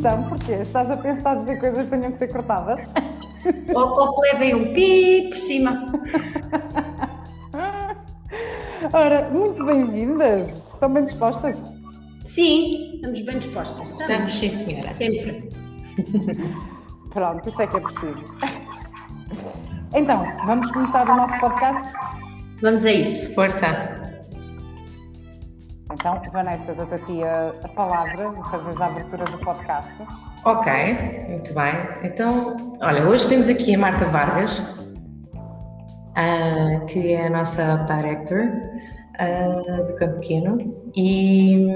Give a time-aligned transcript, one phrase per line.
[0.00, 2.80] edição, porque estás a pensar dizer coisas que tenham que ser cortadas?
[3.74, 5.86] Ou, ou que levem um pi por cima.
[8.92, 10.46] Ora, muito bem-vindas.
[10.74, 11.56] Estão bem dispostas?
[12.26, 13.92] Sim, estamos bem dispostas.
[13.92, 14.88] Estamos, sim, senhora.
[14.88, 15.48] Sempre.
[17.14, 18.22] Pronto, isso é que é preciso.
[19.94, 21.94] Então, vamos começar o nosso podcast?
[22.60, 23.34] Vamos a isso.
[23.34, 23.99] Força.
[25.92, 29.92] Então, Vanessa, dou-te a ti a, a palavra e fazes a abertura do podcast.
[30.44, 30.72] Ok,
[31.28, 31.74] muito bem.
[32.04, 34.62] Então, olha, hoje temos aqui a Marta Vargas,
[36.16, 38.40] ah, que é a nossa director
[39.18, 41.66] ah, do Campo Pequeno, e,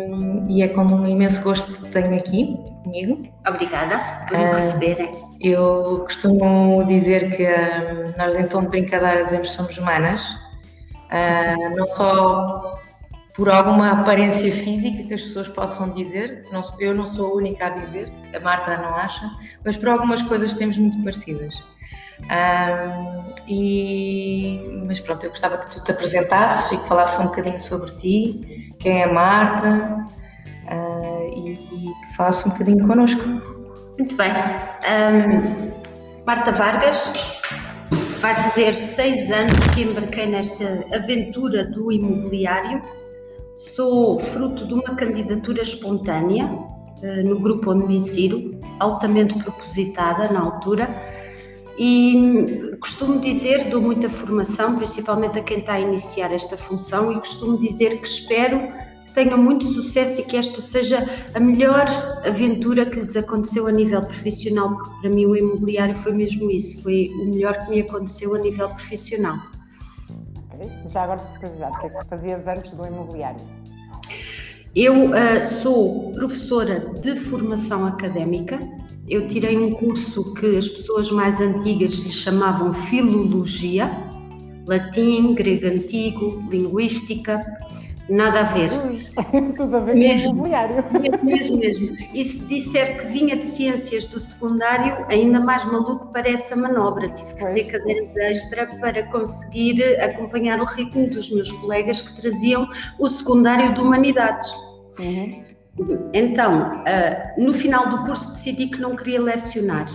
[0.49, 3.29] e é com um imenso gosto que tenho aqui comigo.
[3.49, 4.53] Obrigada por me Ah.
[4.53, 5.11] receberem.
[5.41, 7.47] Eu costumo dizer que
[8.17, 10.23] nós, em tom de brincadeira, dizemos que somos humanas,
[11.77, 12.79] não só
[13.35, 17.67] por alguma aparência física que as pessoas possam dizer, não eu não sou a única
[17.67, 19.29] a dizer, a Marta não acha,
[19.65, 21.63] mas por algumas coisas temos muito parecidas.
[22.31, 27.59] Ah, e, mas pronto, eu gostava que tu te apresentasses e que falasses um bocadinho
[27.61, 30.07] sobre ti, quem é a Marta,
[30.69, 33.23] ah, e, que falasses um bocadinho connosco.
[33.99, 34.31] Muito bem.
[34.31, 35.73] Ahm,
[36.25, 37.13] Marta Vargas,
[38.21, 42.83] vai fazer seis anos que embarquei nesta aventura do imobiliário.
[43.55, 46.51] Sou fruto de uma candidatura espontânea
[47.01, 50.89] eh, no grupo onde me insiro, altamente propositada na altura.
[51.79, 57.13] E hum, costumo dizer, dou muita formação, principalmente a quem está a iniciar esta função,
[57.13, 58.59] e costumo dizer que espero
[59.07, 61.87] que tenham muito sucesso e que esta seja a melhor
[62.27, 66.83] aventura que lhes aconteceu a nível profissional, porque para mim o imobiliário foi mesmo isso,
[66.83, 69.54] foi o melhor que me aconteceu a nível profissional.
[70.87, 73.41] Já agora, por curiosidade, o que é que fazias antes do imobiliário?
[74.75, 78.59] Eu ah, sou professora de formação académica.
[79.09, 83.91] Eu tirei um curso que as pessoas mais antigas lhe chamavam filologia,
[84.67, 87.41] latim, grego antigo, linguística,
[88.09, 88.71] nada a ver.
[89.57, 90.43] Tudo a ver com o Mesmo.
[90.43, 91.97] Mesmo, mesmo, mesmo.
[92.13, 97.09] E se disser que vinha de ciências do secundário, ainda mais maluco parece a manobra.
[97.11, 102.69] Tive que fazer cadeiras extra para conseguir acompanhar o ritmo dos meus colegas que traziam
[102.99, 104.51] o secundário de humanidades.
[104.99, 105.45] Uhum.
[106.13, 109.87] Então, ah, no final do curso decidi que não queria lecionar.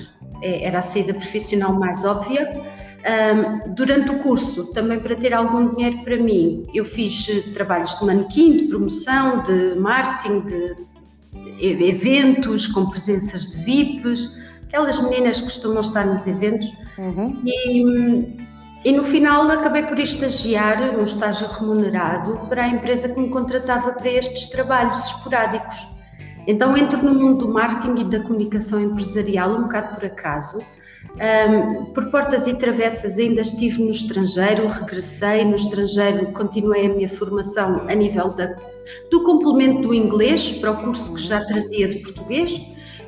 [0.43, 2.61] Eh, Era a saída profissional mais óbvia.
[3.05, 7.97] Ahm, durante o curso, também para ter algum dinheiro para mim, eu fiz eh, trabalhos
[7.97, 10.89] de manequim, de promoção, de marketing, de
[11.59, 14.29] eventos com presenças de VIPs,
[14.63, 16.71] aquelas meninas que costumam estar nos eventos.
[16.97, 17.41] Uhum.
[17.45, 18.37] E,
[18.85, 23.93] e no final acabei por estagiar num estágio remunerado para a empresa que me contratava
[23.93, 25.87] para estes trabalhos esporádicos.
[26.47, 30.61] Então entro no mundo do marketing e da comunicação empresarial um bocado por acaso.
[31.19, 37.09] Ahm, por portas e travessas ainda estive no estrangeiro, regressei no estrangeiro, continuei a minha
[37.09, 38.55] formação a nível da,
[39.11, 42.61] do complemento do inglês para o curso que já trazia de português.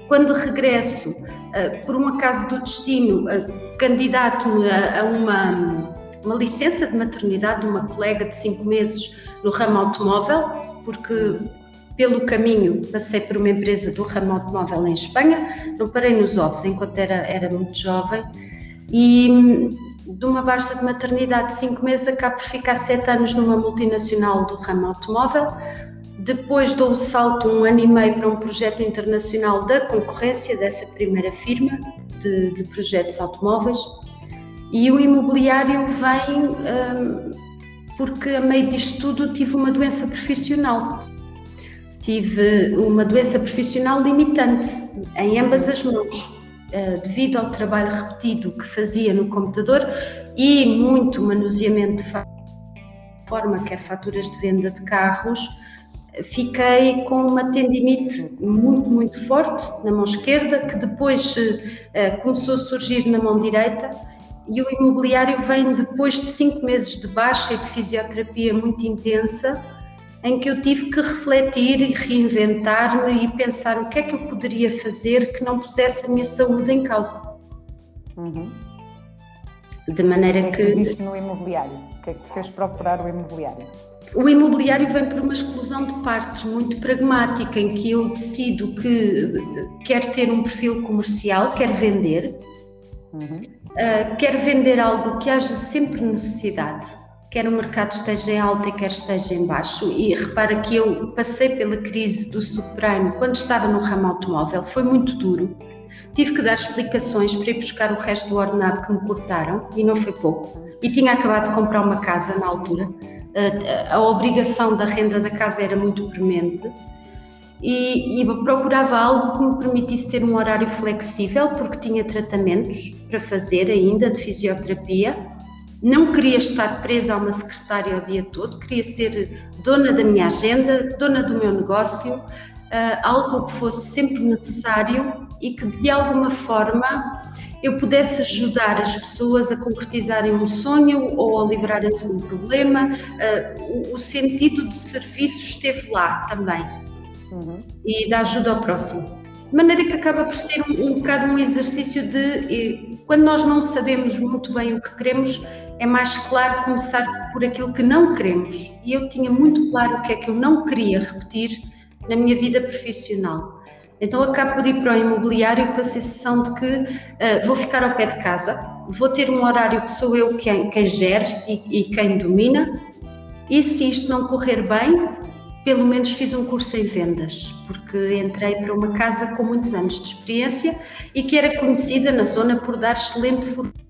[0.10, 1.16] Quando regresso,
[1.54, 5.94] ah, por um acaso do destino, ah, candidato-me a, a uma,
[6.26, 10.50] uma licença de maternidade de uma colega de cinco meses no ramo automóvel,
[10.84, 11.40] porque
[11.96, 16.64] pelo caminho passei por uma empresa do ramo automóvel em Espanha, não parei nos ovos
[16.66, 18.24] enquanto era, era muito jovem
[18.92, 19.70] e hum,
[20.08, 24.46] de uma baixa de maternidade de cinco meses acabo por ficar sete anos numa multinacional
[24.46, 25.48] do ramo automóvel,
[26.20, 30.86] depois dou o salto um ano e meio para um projeto internacional da concorrência dessa
[30.94, 31.80] primeira firma
[32.22, 33.78] de, de projetos automóveis
[34.72, 37.32] e o imobiliário vem hum,
[37.98, 41.11] porque a meio disto tudo tive uma doença profissional.
[42.02, 44.70] Tive uma doença profissional limitante
[45.16, 46.34] em ambas as mãos,
[46.72, 49.88] eh, devido ao trabalho repetido que fazia no computador
[50.36, 52.10] e muito manuseamento de
[53.28, 55.40] forma, quer faturas de venda de carros,
[56.24, 61.36] fiquei com uma tendinite muito, muito forte na mão esquerda, que depois
[61.94, 63.92] eh, começou a surgir na mão direita.
[64.48, 69.64] E o imobiliário vem depois de cinco meses de baixa e de fisioterapia muito intensa,
[70.24, 74.28] em que eu tive que refletir e reinventar-me e pensar o que é que eu
[74.28, 77.20] poderia fazer que não pusesse a minha saúde em causa.
[78.18, 78.52] Uhum.
[79.88, 81.74] De maneira que é que que no imobiliário?
[81.74, 83.66] O que é que te fez procurar o imobiliário?
[84.16, 89.34] o imobiliário vem por uma exclusão de partes muito pragmática, em que eu decido que
[89.86, 92.36] quero ter um perfil comercial, quero vender,
[93.14, 93.42] Uhum.
[93.72, 96.88] uh, quero vender algo que haja sempre necessidade.
[97.32, 99.90] Quer o mercado esteja em alta quer esteja em baixo.
[99.90, 104.84] E repara que eu passei pela crise do subprime quando estava no ramo automóvel, foi
[104.84, 105.56] muito duro.
[106.14, 109.84] Tive que dar explicações para ir buscar o resto do ordenado que me cortaram, e
[109.84, 110.62] não foi pouco.
[110.82, 112.90] E tinha acabado de comprar uma casa na altura.
[113.34, 116.70] A, a, a obrigação da renda da casa era muito premente.
[117.62, 123.20] E, e, procurava algo que me permitisse ter um horário flexível, porque tinha tratamentos para
[123.20, 125.16] fazer ainda de fisioterapia
[125.82, 130.28] não queria estar presa a uma secretária o dia todo, queria ser dona da minha
[130.28, 136.30] agenda, dona do meu negócio, uh, algo que fosse sempre necessário e que de alguma
[136.30, 137.20] forma
[137.64, 142.96] eu pudesse ajudar as pessoas a concretizarem um sonho ou a livrarem-se de um problema.
[142.96, 146.64] Uh, o, o, sentido de serviço esteve lá também
[147.32, 147.64] uhum.
[147.84, 149.20] e da ajuda ao próximo.
[149.50, 153.62] De maneira que acaba por ser um, um bocado um exercício de quando nós não
[153.62, 155.42] sabemos muito bem o que queremos,
[155.82, 158.72] é mais claro começar por aquilo que não queremos.
[158.86, 161.60] E eu tinha muito claro o que é que eu não queria repetir
[162.08, 163.64] na minha vida profissional.
[164.00, 167.84] Então acabo por ir para o imobiliário com a sensação de que uh, vou ficar
[167.84, 171.64] ao pé de casa, vou ter um horário que sou eu quem, quem gere e,
[171.80, 172.80] e quem domina,
[173.50, 175.10] e se isto não correr bem,
[175.66, 180.00] pelo menos fiz um curso em vendas, porque entrei para uma casa com muitos anos
[180.00, 180.80] de experiência
[181.16, 183.81] e que era conhecida na zona por dar excelente formação.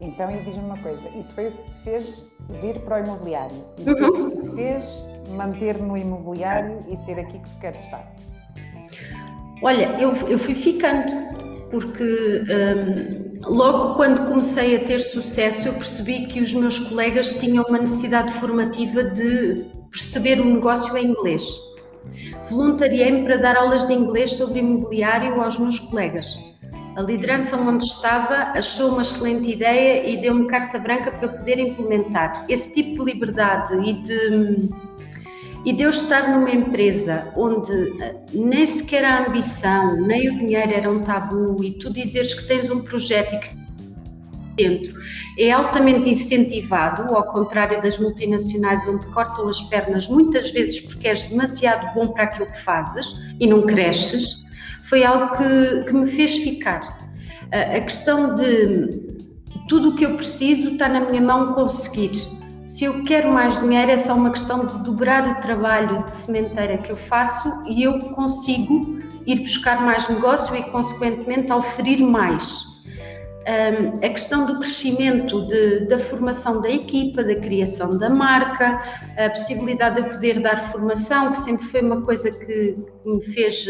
[0.00, 0.08] Uhum.
[0.08, 2.26] Então, e diz-me uma coisa, isso foi o que te fez
[2.60, 3.64] vir para o imobiliário?
[3.78, 4.28] E o uhum.
[4.30, 8.12] que te fez manter no imobiliário e ser aqui que queres estar?
[9.62, 11.34] Olha, eu, eu fui ficando,
[11.70, 17.64] porque um, logo quando comecei a ter sucesso, eu percebi que os meus colegas tinham
[17.64, 21.42] uma necessidade formativa de perceber o negócio em inglês.
[22.48, 26.38] Voluntariei-me para dar aulas de inglês sobre imobiliário aos meus colegas.
[26.98, 32.44] A liderança onde estava achou uma excelente ideia e deu-me carta branca para poder implementar.
[32.48, 34.68] Esse tipo de liberdade e de,
[35.64, 40.72] e de eu estar numa empresa onde eh, nem sequer a ambição, nem o dinheiro
[40.72, 43.56] era um tabu e tu dizeres que tens um projeto e que
[44.56, 45.00] dentro
[45.38, 51.28] é altamente incentivado, ao contrário das multinacionais onde cortam as pernas muitas vezes porque és
[51.28, 53.06] demasiado bom para aquilo que fazes
[53.38, 54.47] e não cresces,
[54.88, 56.80] foi algo que, que me fez ficar.
[57.52, 59.08] A questão de
[59.68, 62.12] tudo o que eu preciso está na minha mão conseguir.
[62.64, 66.76] Se eu quero mais dinheiro, é só uma questão de dobrar o trabalho de sementeira
[66.78, 72.66] que eu faço e eu consigo ir buscar mais negócio e, consequentemente, oferir mais.
[73.48, 78.82] Um, a questão do crescimento de, da formação da equipa, da criação da marca,
[79.16, 82.76] a possibilidade de eu poder dar formação, que sempre foi uma coisa que
[83.06, 83.66] me fez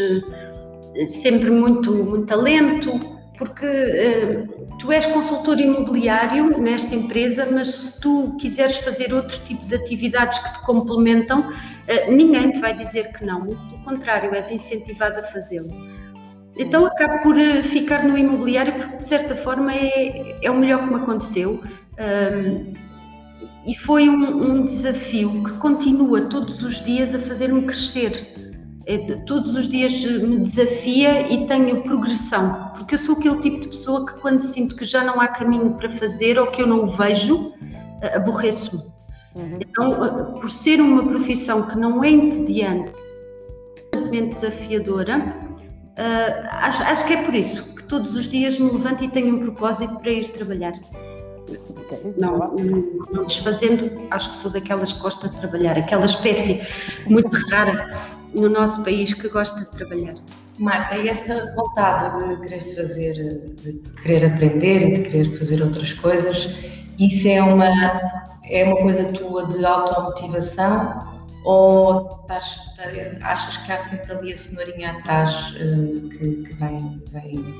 [1.07, 2.99] sempre muito, muito talento,
[3.37, 9.65] porque uh, tu és consultor imobiliário nesta empresa, mas se tu quiseres fazer outro tipo
[9.65, 14.51] de atividades que te complementam, uh, ninguém te vai dizer que não, pelo contrário, és
[14.51, 15.69] incentivado a fazê-lo.
[16.57, 20.83] Então acabo por uh, ficar no imobiliário porque de certa forma é, é o melhor
[20.83, 21.63] que me aconteceu.
[23.65, 28.48] e foi um, um desafio que continua todos os dias a fazer-me crescer
[29.25, 34.05] todos os dias me desafia e tenho progressão, porque eu sou aquele tipo de pessoa
[34.05, 36.87] que quando sinto que já não há caminho para fazer ou que eu não o
[36.87, 37.53] vejo,
[38.15, 38.81] aborreço-me.
[39.35, 39.59] Uhum.
[39.59, 42.91] Então, por ser uma profissão que não é entediante,
[44.29, 49.07] desafiadora, uh, acho, acho que é por isso que todos os dias me levanto e
[49.07, 50.73] tenho um propósito para ir trabalhar.
[51.47, 52.13] Okay.
[52.17, 56.61] Não, não desfazendo, acho que sou daquelas que gosta de trabalhar, aquela espécie
[57.07, 60.15] muito rara no nosso país que gosta de trabalhar.
[60.57, 63.13] Marta, e esta vontade de querer fazer,
[63.61, 66.49] de querer aprender e de querer fazer outras coisas,
[66.99, 67.69] isso é uma,
[68.43, 71.07] é uma coisa tua de automotivação
[71.45, 72.59] ou estás,
[73.21, 77.55] achas que há sempre ali a cenourinha atrás uh, que, que vem, vem,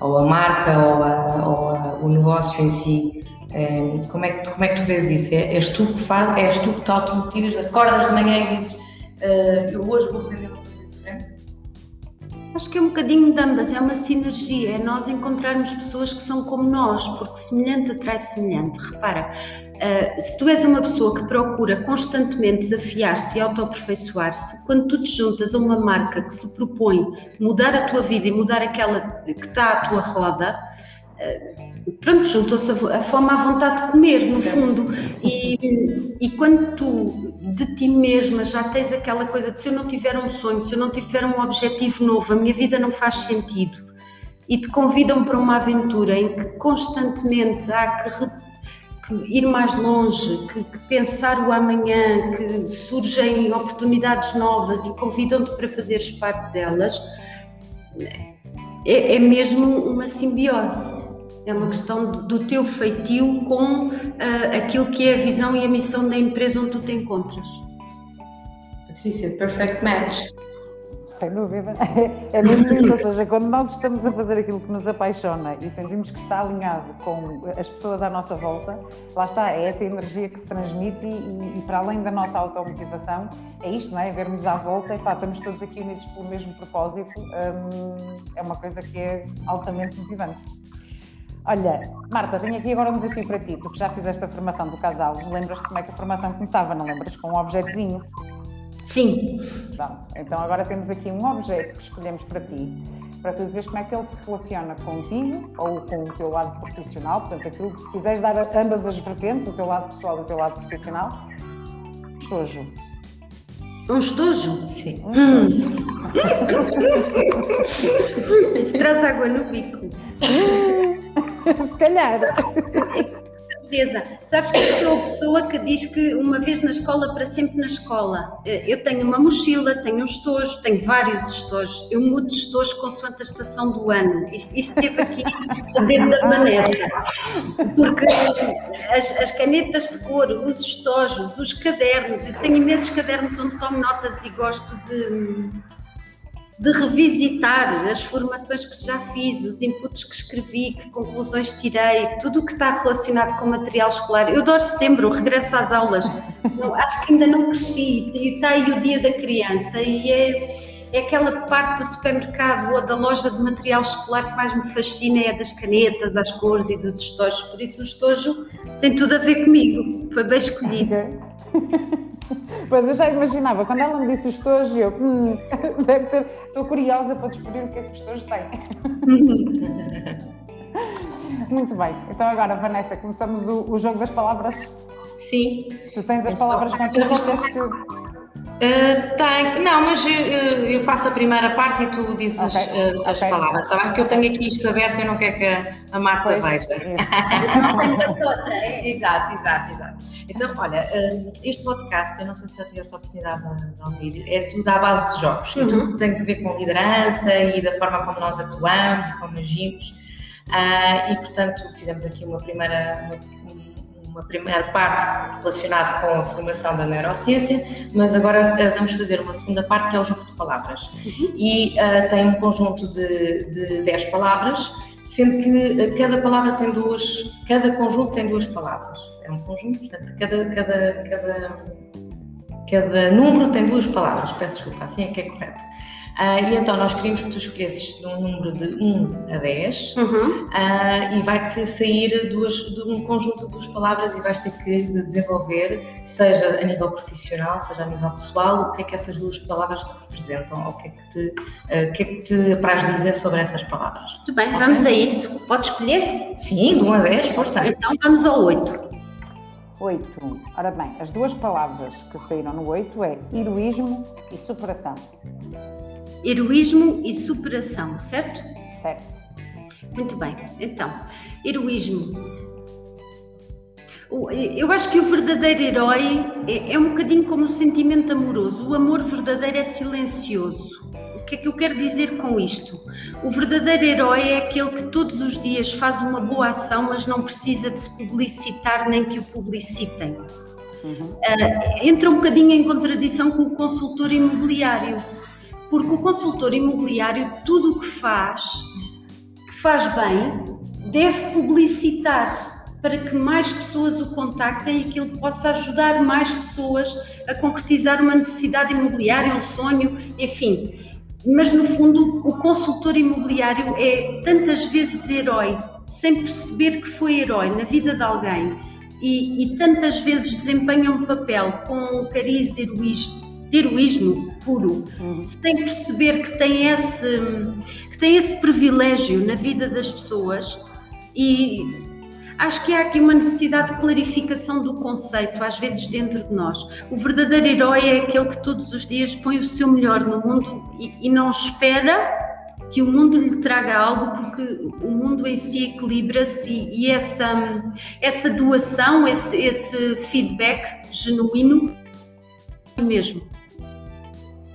[0.00, 3.24] ou a marca ou, a, ou a, o negócio em si?
[3.52, 5.32] Eh, como, é que, como é que tu vês isso?
[5.32, 8.76] É, és, tu que faz, és tu que te automotivas, acordas de manhã e dizes
[9.24, 11.34] uh, eu hoje vou aprender uma coisa diferente?
[12.54, 16.20] Acho que é um bocadinho de ambas, é uma sinergia, é nós encontrarmos pessoas que
[16.20, 18.78] são como nós, porque semelhante atrai semelhante.
[18.78, 25.02] Repara, uh, se tu és uma pessoa que procura constantemente desafiar-se e autoaperfeiçoar-se, quando tu
[25.02, 27.04] te juntas a uma marca que se propõe
[27.40, 30.56] mudar a tua vida e mudar aquela que está à tua roda,
[31.18, 34.86] uh, pronto, juntou-se a, fome à vontade de comer, no fundo.
[35.22, 35.43] E,
[36.20, 40.16] e quando tu de ti mesma, já tens aquela coisa de se eu não tiver
[40.18, 43.84] um sonho, se eu não tiver um objetivo novo, a minha vida não faz sentido.
[44.48, 48.26] E te convidam para uma aventura em que constantemente há que,
[49.06, 55.50] que ir mais longe, que, que, pensar o amanhã, que surgem oportunidades novas e convidam-te
[55.56, 57.00] para fazeres parte delas,
[58.86, 61.03] é, é, mesmo uma simbiose.
[61.46, 63.92] É uma questão do, teu feitio com uh,
[64.56, 67.46] aquilo que é a visão e a missão da empresa onde tu te encontras.
[68.88, 70.34] Patrícia, perfect match
[71.14, 71.72] sem dúvida.
[72.32, 75.70] É mesmo isso, ou seja, quando nós estamos a fazer aquilo que nos apaixona e
[75.70, 78.78] sentimos que está alinhado com as pessoas à nossa volta,
[79.14, 83.28] lá está, é essa energia que se transmite e, e para além da nossa automotivação,
[83.62, 84.10] é isto, não é?
[84.10, 88.56] Vermos à volta e pá, estamos todos aqui unidos pelo mesmo propósito, hum, é uma
[88.56, 90.38] coisa que é altamente motivante.
[91.46, 94.78] Olha, Marta, tenho aqui agora um desafio para ti, porque já fizeste a formação do
[94.78, 97.16] casal, lembras-te como é que a formação começava, não lembras?
[97.16, 98.02] Com um objetozinho.
[98.82, 99.38] Sim.
[99.76, 102.82] Pronto, então agora temos aqui um objeto que escolhemos para ti,
[103.20, 106.60] para tu dizeres como é que ele se relaciona contigo ou com o teu lado
[106.60, 110.20] profissional, portanto, aquilo que se quiseres dar ambas as vertentes, o teu lado pessoal e
[110.22, 111.10] o teu lado profissional.
[112.20, 112.66] Estojo.
[113.88, 114.68] Um estojo?
[114.82, 115.02] Sim.
[115.04, 115.50] Hum.
[118.58, 119.78] Se traz água no bico.
[120.20, 122.20] se calhar
[123.74, 124.04] certeza.
[124.22, 127.66] Sabes que sou a pessoa que diz que uma vez na escola, para sempre na
[127.66, 128.38] escola.
[128.46, 131.88] Eh, eu tenho uma mochila, tenho um estojo, tenho vários estojos.
[131.90, 134.28] Eu mudo de estojo consoante a estação do ano.
[134.32, 135.24] Isto, isto teve aqui
[135.86, 136.88] dentro da Vanessa.
[137.74, 138.06] Porque
[138.90, 143.78] as, as, canetas de cor, os estojos, os cadernos, eu tenho imensos cadernos onde tomo
[143.78, 145.50] notas e gosto de
[146.58, 152.40] de revisitar as formações que já fiz, os inputs que escrevi, que conclusões tirei, tudo
[152.40, 154.30] o que está relacionado com material escolar.
[154.30, 156.06] Eu adoro setembro, regresso às aulas.
[156.74, 161.00] Acho que ainda não cresci e está aí o dia da criança e é, é
[161.00, 165.36] aquela parte do supermercado ou da loja de material escolar que mais me fascina, é
[165.36, 167.42] das canetas, as cores e dos estojos.
[167.42, 168.46] Por isso o estojo
[168.80, 170.08] tem tudo a ver comigo.
[170.14, 170.94] Foi bem escolhido.
[172.68, 175.36] Pois eu já imaginava, quando ela me disse o estojo, eu hum,
[175.84, 178.42] deve ter, estou curiosa para descobrir o que é que o estojo tem.
[181.48, 184.56] Muito bem, então agora, Vanessa, começamos o, o, jogo das palavras?
[185.18, 185.68] Sim.
[185.92, 187.60] Tu tens as palavras contigo, tens que
[188.54, 193.02] Uh, tem, não, mas eu, eu, faço a primeira parte e tu dizes okay, uh,
[193.04, 193.28] as okay.
[193.28, 193.86] palavras, está bem?
[193.86, 195.44] Porque eu tenho aqui isto aberto e eu não quero que
[195.94, 196.74] a, a Marta pois, veja.
[198.84, 200.04] exato, exato, exato.
[200.28, 204.24] Então, olha, uh, este podcast, eu não sei se já tiveste a oportunidade de, ouvir,
[204.32, 205.56] é tudo à base de jogos.
[205.56, 205.68] Uhum.
[205.68, 209.94] tudo tem que ver com liderança e da forma como nós atuamos e como agimos.
[211.10, 213.10] e, portanto, fizemos aqui uma primeira,
[213.44, 213.54] uma,
[214.08, 219.34] uma primeira parte relacionada com a formação da neurociência, mas agora uh, vamos fazer uma
[219.34, 220.88] segunda parte que é o jogo de palavras.
[221.04, 221.34] Uhum.
[221.36, 224.72] E uh, tem um conjunto de, de 10 palavras,
[225.14, 228.98] sendo que uh, cada palavra tem duas, cada conjunto tem duas palavras.
[229.22, 231.64] É um conjunto, portanto, cada, cada, cada,
[232.68, 234.32] cada número tem duas palavras.
[234.32, 235.62] Peço desculpa, assim é que é correto.
[236.14, 239.96] Uh, e então nós queríamos que tu escolhesses de um número de 1 a 10
[239.96, 240.44] uhum.
[240.44, 244.84] uh, e vai-te sair duas, de um conjunto de duas palavras e vais ter que
[244.84, 249.40] desenvolver, seja a nível profissional, seja a nível pessoal, o que é que essas duas
[249.40, 252.94] palavras te representam, ou o que é que te, uh, que é que te apraz
[252.94, 254.16] dizer sobre essas palavras.
[254.18, 254.58] Muito bem, okay?
[254.60, 255.40] vamos a isso.
[255.48, 256.34] Posso escolher?
[256.36, 257.66] Sim, de 1 a 10, força.
[257.66, 258.94] Então vamos ao 8.
[259.80, 260.40] 8.
[260.56, 264.94] Ora bem, as duas palavras que saíram no 8 é heroísmo e superação
[266.24, 268.42] heroísmo e superação, certo?
[268.80, 269.14] Certo.
[269.94, 270.34] Muito bem.
[270.58, 270.92] Então,
[271.44, 272.12] heroísmo.
[274.56, 278.68] Eu acho que o verdadeiro herói é, é um bocadinho como o sentimento amoroso.
[278.68, 280.84] O amor verdadeiro é silencioso.
[281.16, 282.78] O que é que eu quero dizer com isto?
[283.24, 287.22] O verdadeiro herói é aquele que todos os dias faz uma boa ação, mas não
[287.22, 290.16] precisa de se publicitar nem que o publicitem.
[290.84, 291.12] Uhum.
[291.12, 295.02] Uh, entra um bocadinho em contradição com o consultor imobiliário
[295.74, 298.44] porque o consultor imobiliário, tudo o que faz,
[299.44, 300.56] que faz bem,
[300.92, 306.96] deve publicitar para que mais pessoas o contactem e que ele possa ajudar mais pessoas
[307.26, 310.78] a concretizar uma necessidade imobiliária, um sonho, enfim.
[311.26, 317.50] Mas no fundo, o consultor imobiliário é tantas vezes herói, sem perceber que foi herói
[317.50, 318.56] na vida de alguém
[319.02, 323.23] e, e tantas vezes desempenha um papel com um cariz heroísmo de
[323.58, 325.24] heroísmo puro, uhum.
[325.24, 327.20] sem perceber que tem, esse,
[327.90, 330.58] que tem esse privilégio na vida das pessoas
[331.14, 331.62] e
[332.38, 336.58] acho que há aqui uma necessidade de clarificação do conceito, às vezes dentro de nós.
[336.90, 340.62] O verdadeiro herói é aquele que todos os dias põe o seu melhor no mundo
[340.78, 342.24] e, e não espera
[342.70, 344.42] que o mundo lhe traga algo, porque
[344.82, 351.76] o mundo em si equilibra-se e, e, essa, essa doação, esse, esse feedback genuíno
[352.82, 353.22] mesmo.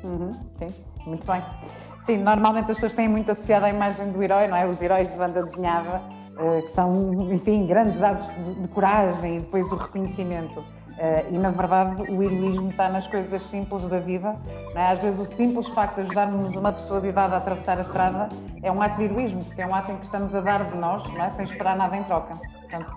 [0.04, 0.74] Uhum, sim,
[1.06, 1.42] muito bem.
[2.02, 4.66] Sim, normalmente as pessoas têm muito associado à imagem do herói, não é?
[4.66, 6.02] Os heróis de banda desenhada,
[6.40, 8.28] eh, que são, enfim, grandes atos
[8.62, 10.64] de, coragem e depois o reconhecimento.
[11.00, 14.36] Uh, e na verdade o heroísmo está nas coisas simples da vida.
[14.76, 14.88] É?
[14.88, 18.28] Às vezes o simples facto de ajudarmos uma pessoa de idade a atravessar a estrada
[18.62, 20.78] é um ato de heroísmo, porque é um ato em que estamos a dar de
[20.78, 21.30] nós, é?
[21.30, 22.36] sem esperar nada em troca.
[22.36, 22.94] Portanto,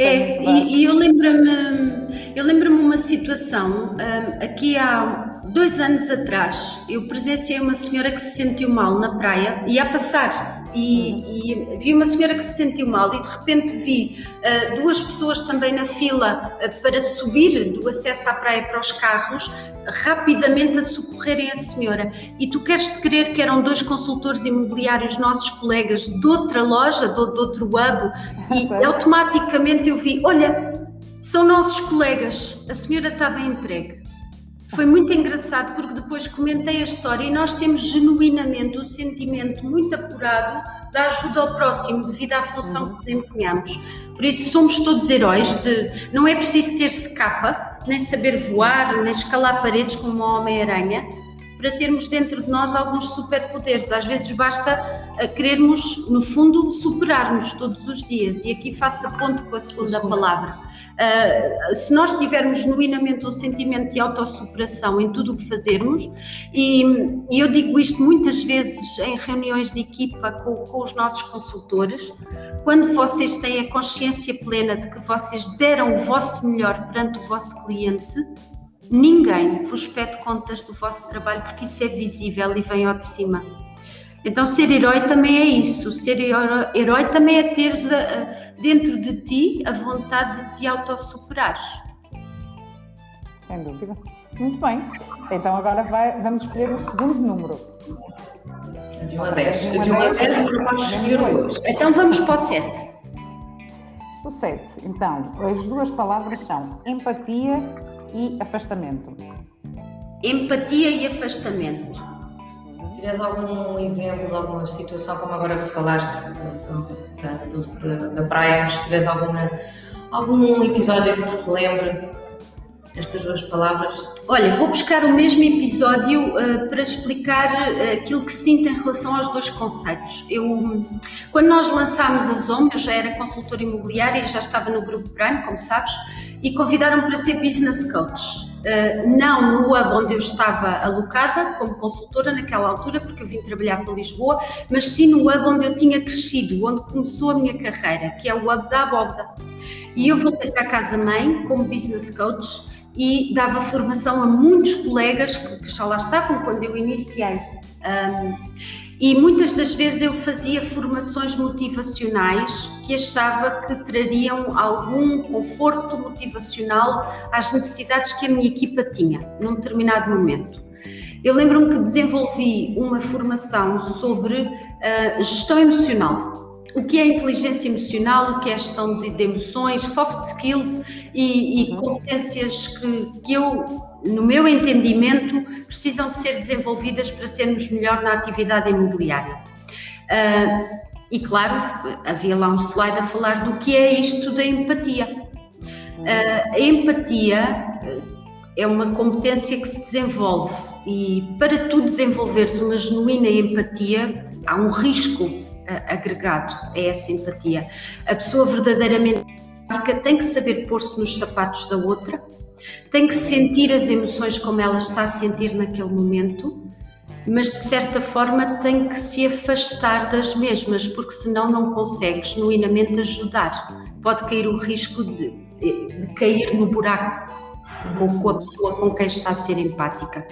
[0.00, 6.78] é, e, e, eu lembro-me eu lembro-me uma situação, um, aqui há dois anos atrás,
[6.88, 11.78] eu presenciei uma senhora que se sentiu mal na praia, ia a passar, e, e,
[11.78, 15.72] vi uma senhora que se sentiu mal e de repente vi uh, duas pessoas também
[15.72, 19.50] na fila uh, para subir do acesso à praia para os carros,
[19.86, 22.12] rapidamente a socorrerem a senhora.
[22.38, 27.14] E tu queres crer que eram dois consultores imobiliários, nossos colegas de outra loja, de,
[27.14, 28.12] de outro hub,
[28.54, 30.86] e automaticamente eu vi: olha,
[31.20, 33.97] são nossos colegas, a senhora está bem entregue.
[34.68, 39.94] Foi muito engraçado porque depois comentei a história e nós temos genuinamente o sentimento muito
[39.94, 43.78] apurado da ajuda ao próximo devido à função que desempenhamos.
[44.14, 49.12] Por isso somos todos heróis de não é preciso ter-se capa, nem saber voar, nem
[49.12, 51.06] escalar paredes como o Homem-Aranha,
[51.58, 53.92] para termos dentro de nós alguns superpoderes.
[53.92, 54.76] Às vezes basta
[55.36, 58.44] querermos, no fundo, superar-nos todos os dias.
[58.44, 63.30] E aqui faço a ponto com a segunda palavra Uh, se nós tivermos genuinamente um
[63.30, 66.10] sentimento de autossuperação em tudo o que fazermos,
[66.52, 66.82] e,
[67.30, 72.12] e, eu digo isto muitas vezes em reuniões de equipa com, com os nossos consultores,
[72.64, 77.22] quando vocês têm a consciência plena de que vocês deram o vosso melhor perante o
[77.28, 78.16] vosso cliente,
[78.90, 83.06] ninguém vos pede contas do vosso trabalho porque isso é visível e vem ao de
[83.06, 83.42] cima.
[84.24, 85.92] Então, ser herói também é isso.
[85.92, 87.88] Ser herói, também é teres
[88.60, 91.62] dentro de ti a vontade de te autossuperares.
[93.46, 93.96] Sem dúvida.
[94.38, 94.82] Muito bem.
[95.30, 97.58] Então agora vai, vamos escolher o segundo número.
[99.08, 99.60] De 1 a 10.
[99.60, 102.90] De 1 a 10 vamos escolher o Então vamos para o 7.
[104.24, 104.62] O 7.
[104.84, 107.62] Então, as duas palavras são empatia
[108.14, 109.16] e afastamento.
[110.22, 111.94] Empatia e afastamento.
[111.94, 116.22] Se tiveres algum exemplo de alguma situação, como agora falaste
[117.22, 119.50] da, da, da praia, mas se tiveres alguma,
[120.10, 122.08] algum episódio que te lembre
[122.98, 124.10] estas duas palavras?
[124.26, 129.16] Olha, vou buscar o mesmo episódio uh, para explicar uh, aquilo que sinto em relação
[129.16, 130.26] aos dois conceitos.
[130.28, 130.86] Eu,
[131.30, 135.08] quando nós lançámos a ZOM, eu já era consultora imobiliária e já estava no Grupo
[135.10, 135.92] Prime, como sabes,
[136.42, 138.48] e convidaram-me para ser business coach.
[138.58, 143.40] Uh, não no hub onde eu estava alocada como consultora naquela altura, porque eu vim
[143.42, 147.56] trabalhar para Lisboa, mas sim no hub onde eu tinha crescido, onde começou a minha
[147.56, 149.28] carreira, que é o hub da Abóbora.
[149.94, 155.36] E eu voltei para a casa-mãe como business coach e dava formação a muitos colegas
[155.36, 157.38] que, já lá estavam quando eu iniciei.
[159.00, 167.12] E muitas das vezes eu fazia formações motivacionais que achava que trariam algum conforto motivacional
[167.32, 170.60] às necessidades que a minha equipa tinha num determinado momento.
[171.22, 176.47] Eu lembro-me que desenvolvi uma formação sobre uh, gestão emocional.
[176.78, 180.80] O que é inteligência emocional, o que é gestão de, de emoções, soft skills
[181.12, 187.68] e, e competências que, que eu no meu entendimento, precisam de ser desenvolvidas para sermos
[187.68, 189.34] melhor na atividade imobiliária.
[190.04, 190.78] Uh,
[191.10, 195.26] e claro, havia lá um slide a falar do que é isto da empatia.
[195.98, 197.66] Uh, a empatia
[198.56, 200.54] é uma competência que se desenvolve
[200.86, 205.47] e para tu desenvolveres uma genuína empatia, há um risco
[205.86, 207.68] agregado a essa empatia.
[208.06, 209.24] A pessoa verdadeiramente
[209.64, 212.22] empática tem que saber pôr-se nos sapatos da outra,
[212.90, 216.68] tem que sentir as emoções como ela está a sentir naquele momento,
[217.26, 222.98] mas de certa forma tem que se afastar das mesmas, porque senão não consegue genuinamente
[223.00, 223.86] ajudar.
[224.02, 227.28] Pode cair o risco de, de cair no buraco
[227.98, 230.26] com a pessoa com quem está a ser empática.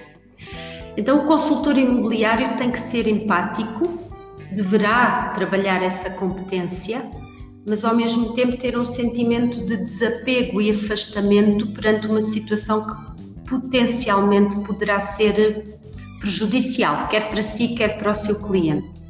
[0.96, 3.99] Então, o consultor imobiliário tem que ser empático,
[4.52, 7.02] deverá trabalhar essa competência
[7.66, 13.50] mas ao mesmo tempo ter um sentimento de desapego e afastamento perante uma situação que
[13.50, 15.76] potencialmente poderá ser
[16.20, 19.04] prejudicial, quer para si, quer para o seu cliente.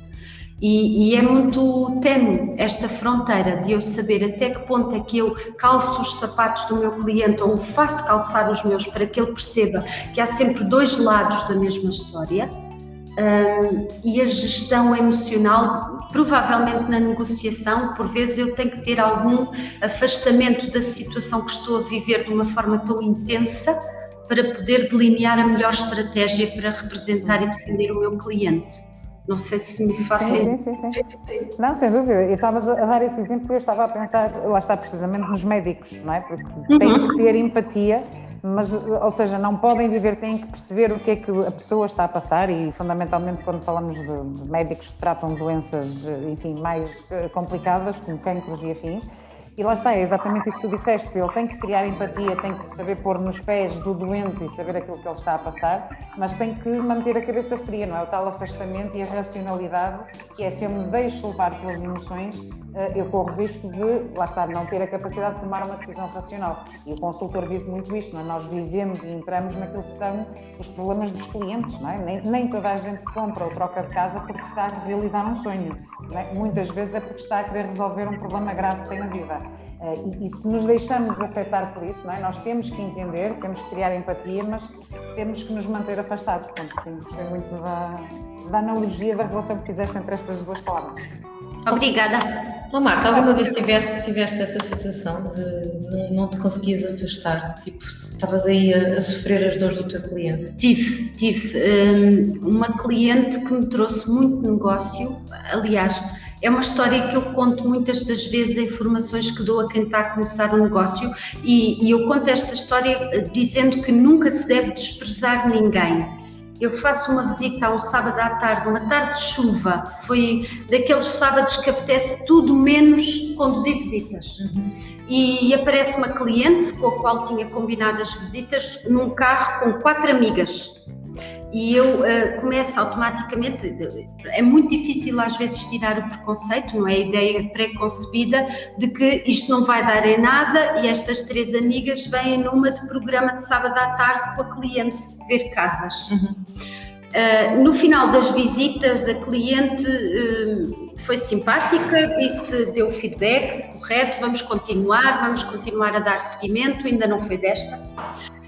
[0.63, 5.19] E, e, é muito tenue esta fronteira de eu saber até que ponto é que
[5.19, 9.33] eu calço os sapatos do meu cliente ou faço calçar os meus para que ele
[9.33, 9.83] perceba
[10.15, 12.49] que há sempre dois lados da mesma história
[13.19, 19.47] um, e a gestão emocional, provavelmente na negociação, por vezes eu tenho que ter algum
[19.81, 23.75] afastamento da situação que estou a viver de uma forma tão intensa
[24.29, 28.85] para poder delinear a melhor estratégia para representar e defender o meu cliente.
[29.29, 30.93] Não sei se me faz sim, sim, sim,
[31.27, 31.51] sim.
[31.59, 32.23] Não, sem dúvida.
[32.23, 35.43] Eu estava a dar esse exemplo porque eu estava a pensar, lá está precisamente nos
[35.43, 36.21] médicos, não é?
[36.21, 36.79] Porque uhum.
[36.79, 38.05] têm que ter empatia
[38.55, 41.87] mas, ou seja, não podem viver, têm que perceber o que é que a pessoa
[41.87, 45.89] está a passar e, fundamentalmente, quando falamos de médicos que tratam doenças,
[46.31, 49.09] enfim, mais eh, complicadas, como cancros e afins,
[49.57, 52.55] e lá está, é exatamente isso que tu disseste, ele tem que criar empatia, tem
[52.59, 55.89] que saber pôr nos pés do doente e saber aquilo que ele está a passar,
[56.19, 58.03] mas tem que manter a cabeça fria, não é?
[58.03, 59.99] O tal afastamento e a racionalidade,
[60.37, 62.39] que é se eu me deixo levar pelas emoções,
[62.75, 66.07] eh, eu corro risco de, lá está, não ter a capacidade de tomar uma decisão
[66.09, 66.63] racional.
[66.85, 68.25] E o consultor vive muito isto, não é?
[68.25, 70.27] Nós vivemos e entramos naquilo que são
[70.61, 71.97] os problemas dos clientes, não é?
[71.97, 75.37] Nem, nem toda a gente compra ou troca de casa porque está a realizar um
[75.37, 75.75] sonho,
[76.13, 76.35] é?
[76.35, 79.39] Muitas vezes é porque está a querer resolver um problema grave que tem na vida.
[79.81, 82.21] Eh, e, e, se nos deixamos afetar por isso, não é?
[82.21, 84.63] nós temos que entender, temos que criar empatia, mas
[85.15, 86.47] temos que nos manter afastados.
[86.47, 88.01] Portanto, sim, gostei muito da,
[88.51, 91.05] da analogia da relação que fizeste entre estas duas palavras.
[91.71, 92.19] Obrigada.
[92.73, 97.61] Oh, Marta, alguma vez tiveste, tiveste essa situação de não, não te conseguias afastar?
[97.63, 100.53] Tipo, estavas aí a, a, sofrer as dores do teu cliente?
[100.55, 101.59] Tive, tive.
[101.59, 105.21] Um, uma cliente que me trouxe muito negócio,
[105.53, 106.01] aliás,
[106.43, 109.85] é uma história que eu conto muitas das vezes em formações que dou a quem
[109.85, 114.31] está a começar um negócio e, e eu conto esta história eh, dizendo que nunca
[114.31, 116.27] se deve desprezar ninguém
[116.61, 121.59] eu faço uma visita ao sábado à tarde, uma tarde de chuva, foi daqueles sábados
[121.59, 124.39] que apetece tudo menos conduzir visitas.
[124.39, 124.71] Uhum.
[125.09, 130.11] E aparece uma cliente com a qual tinha combinado as visitas num carro com quatro
[130.11, 130.83] amigas
[131.53, 133.77] e eu uh, começo automaticamente.
[134.27, 136.95] É muito difícil às vezes tirar o preconceito, não é?
[136.95, 138.47] A ideia pré-concebida
[138.79, 142.87] de que isto não vai dar em nada e estas três amigas vêm numa de
[142.89, 146.11] programa de sábado à tarde com a cliente ver casas.
[146.11, 146.35] Uhum.
[147.07, 154.43] Uh, no final das visitas, a cliente uh, foi simpática, disse, deu feedback correto, vamos
[154.43, 157.81] continuar, vamos continuar a dar seguimento, ainda não foi desta.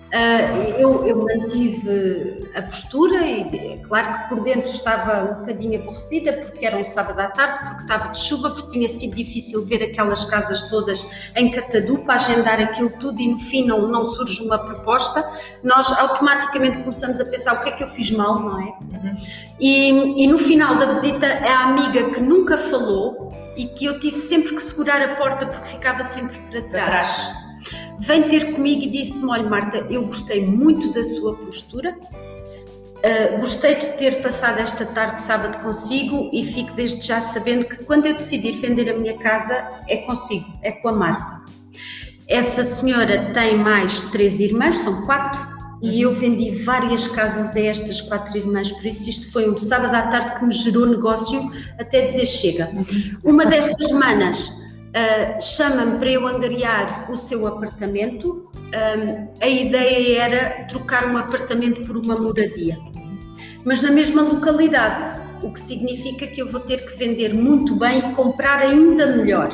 [0.09, 5.83] Uh, eu, eu, mantive a postura e, é claro que por dentro estava um bocadinho
[5.83, 9.67] aborrecida porque era um sábado à tarde, porque estava de chuva, porque tinha sido difícil
[9.67, 14.43] ver aquelas casas todas em catadupa, agendar aquilo tudo e no fim não, não surge
[14.43, 15.31] uma proposta.
[15.63, 18.73] Nós automaticamente começamos a pensar o que é que eu fiz mal, não é?
[19.61, 24.17] E, e no final da visita, a amiga que nunca falou e que eu tive
[24.17, 27.15] sempre que segurar a porta porque ficava sempre para trás.
[27.15, 27.48] Para trás
[28.01, 33.75] vem ter comigo e disse-me: Olha, Marta, eu gostei muito da sua postura, uh, gostei
[33.75, 38.07] de ter passado esta tarde de sábado consigo e fico desde já sabendo que quando
[38.07, 41.39] eu decidir vender a minha casa é consigo, é com a Marta.
[42.29, 48.01] Essa senhora tem mais três irmãs, são quatro, e eu vendi várias casas a estas
[48.03, 52.03] quatro irmãs, por isso isto foi um sábado à tarde que me gerou negócio até
[52.03, 52.71] dizer chega.
[53.25, 54.58] Uma destas manas
[54.89, 58.51] uh, chama-me para eu angariar o seu apartamento.
[58.55, 62.79] Um, a ideia era trocar um apartamento por uma moradia,
[63.65, 65.05] mas na mesma localidade,
[65.43, 69.49] o que significa que eu vou ter que vender muito bem e comprar ainda melhor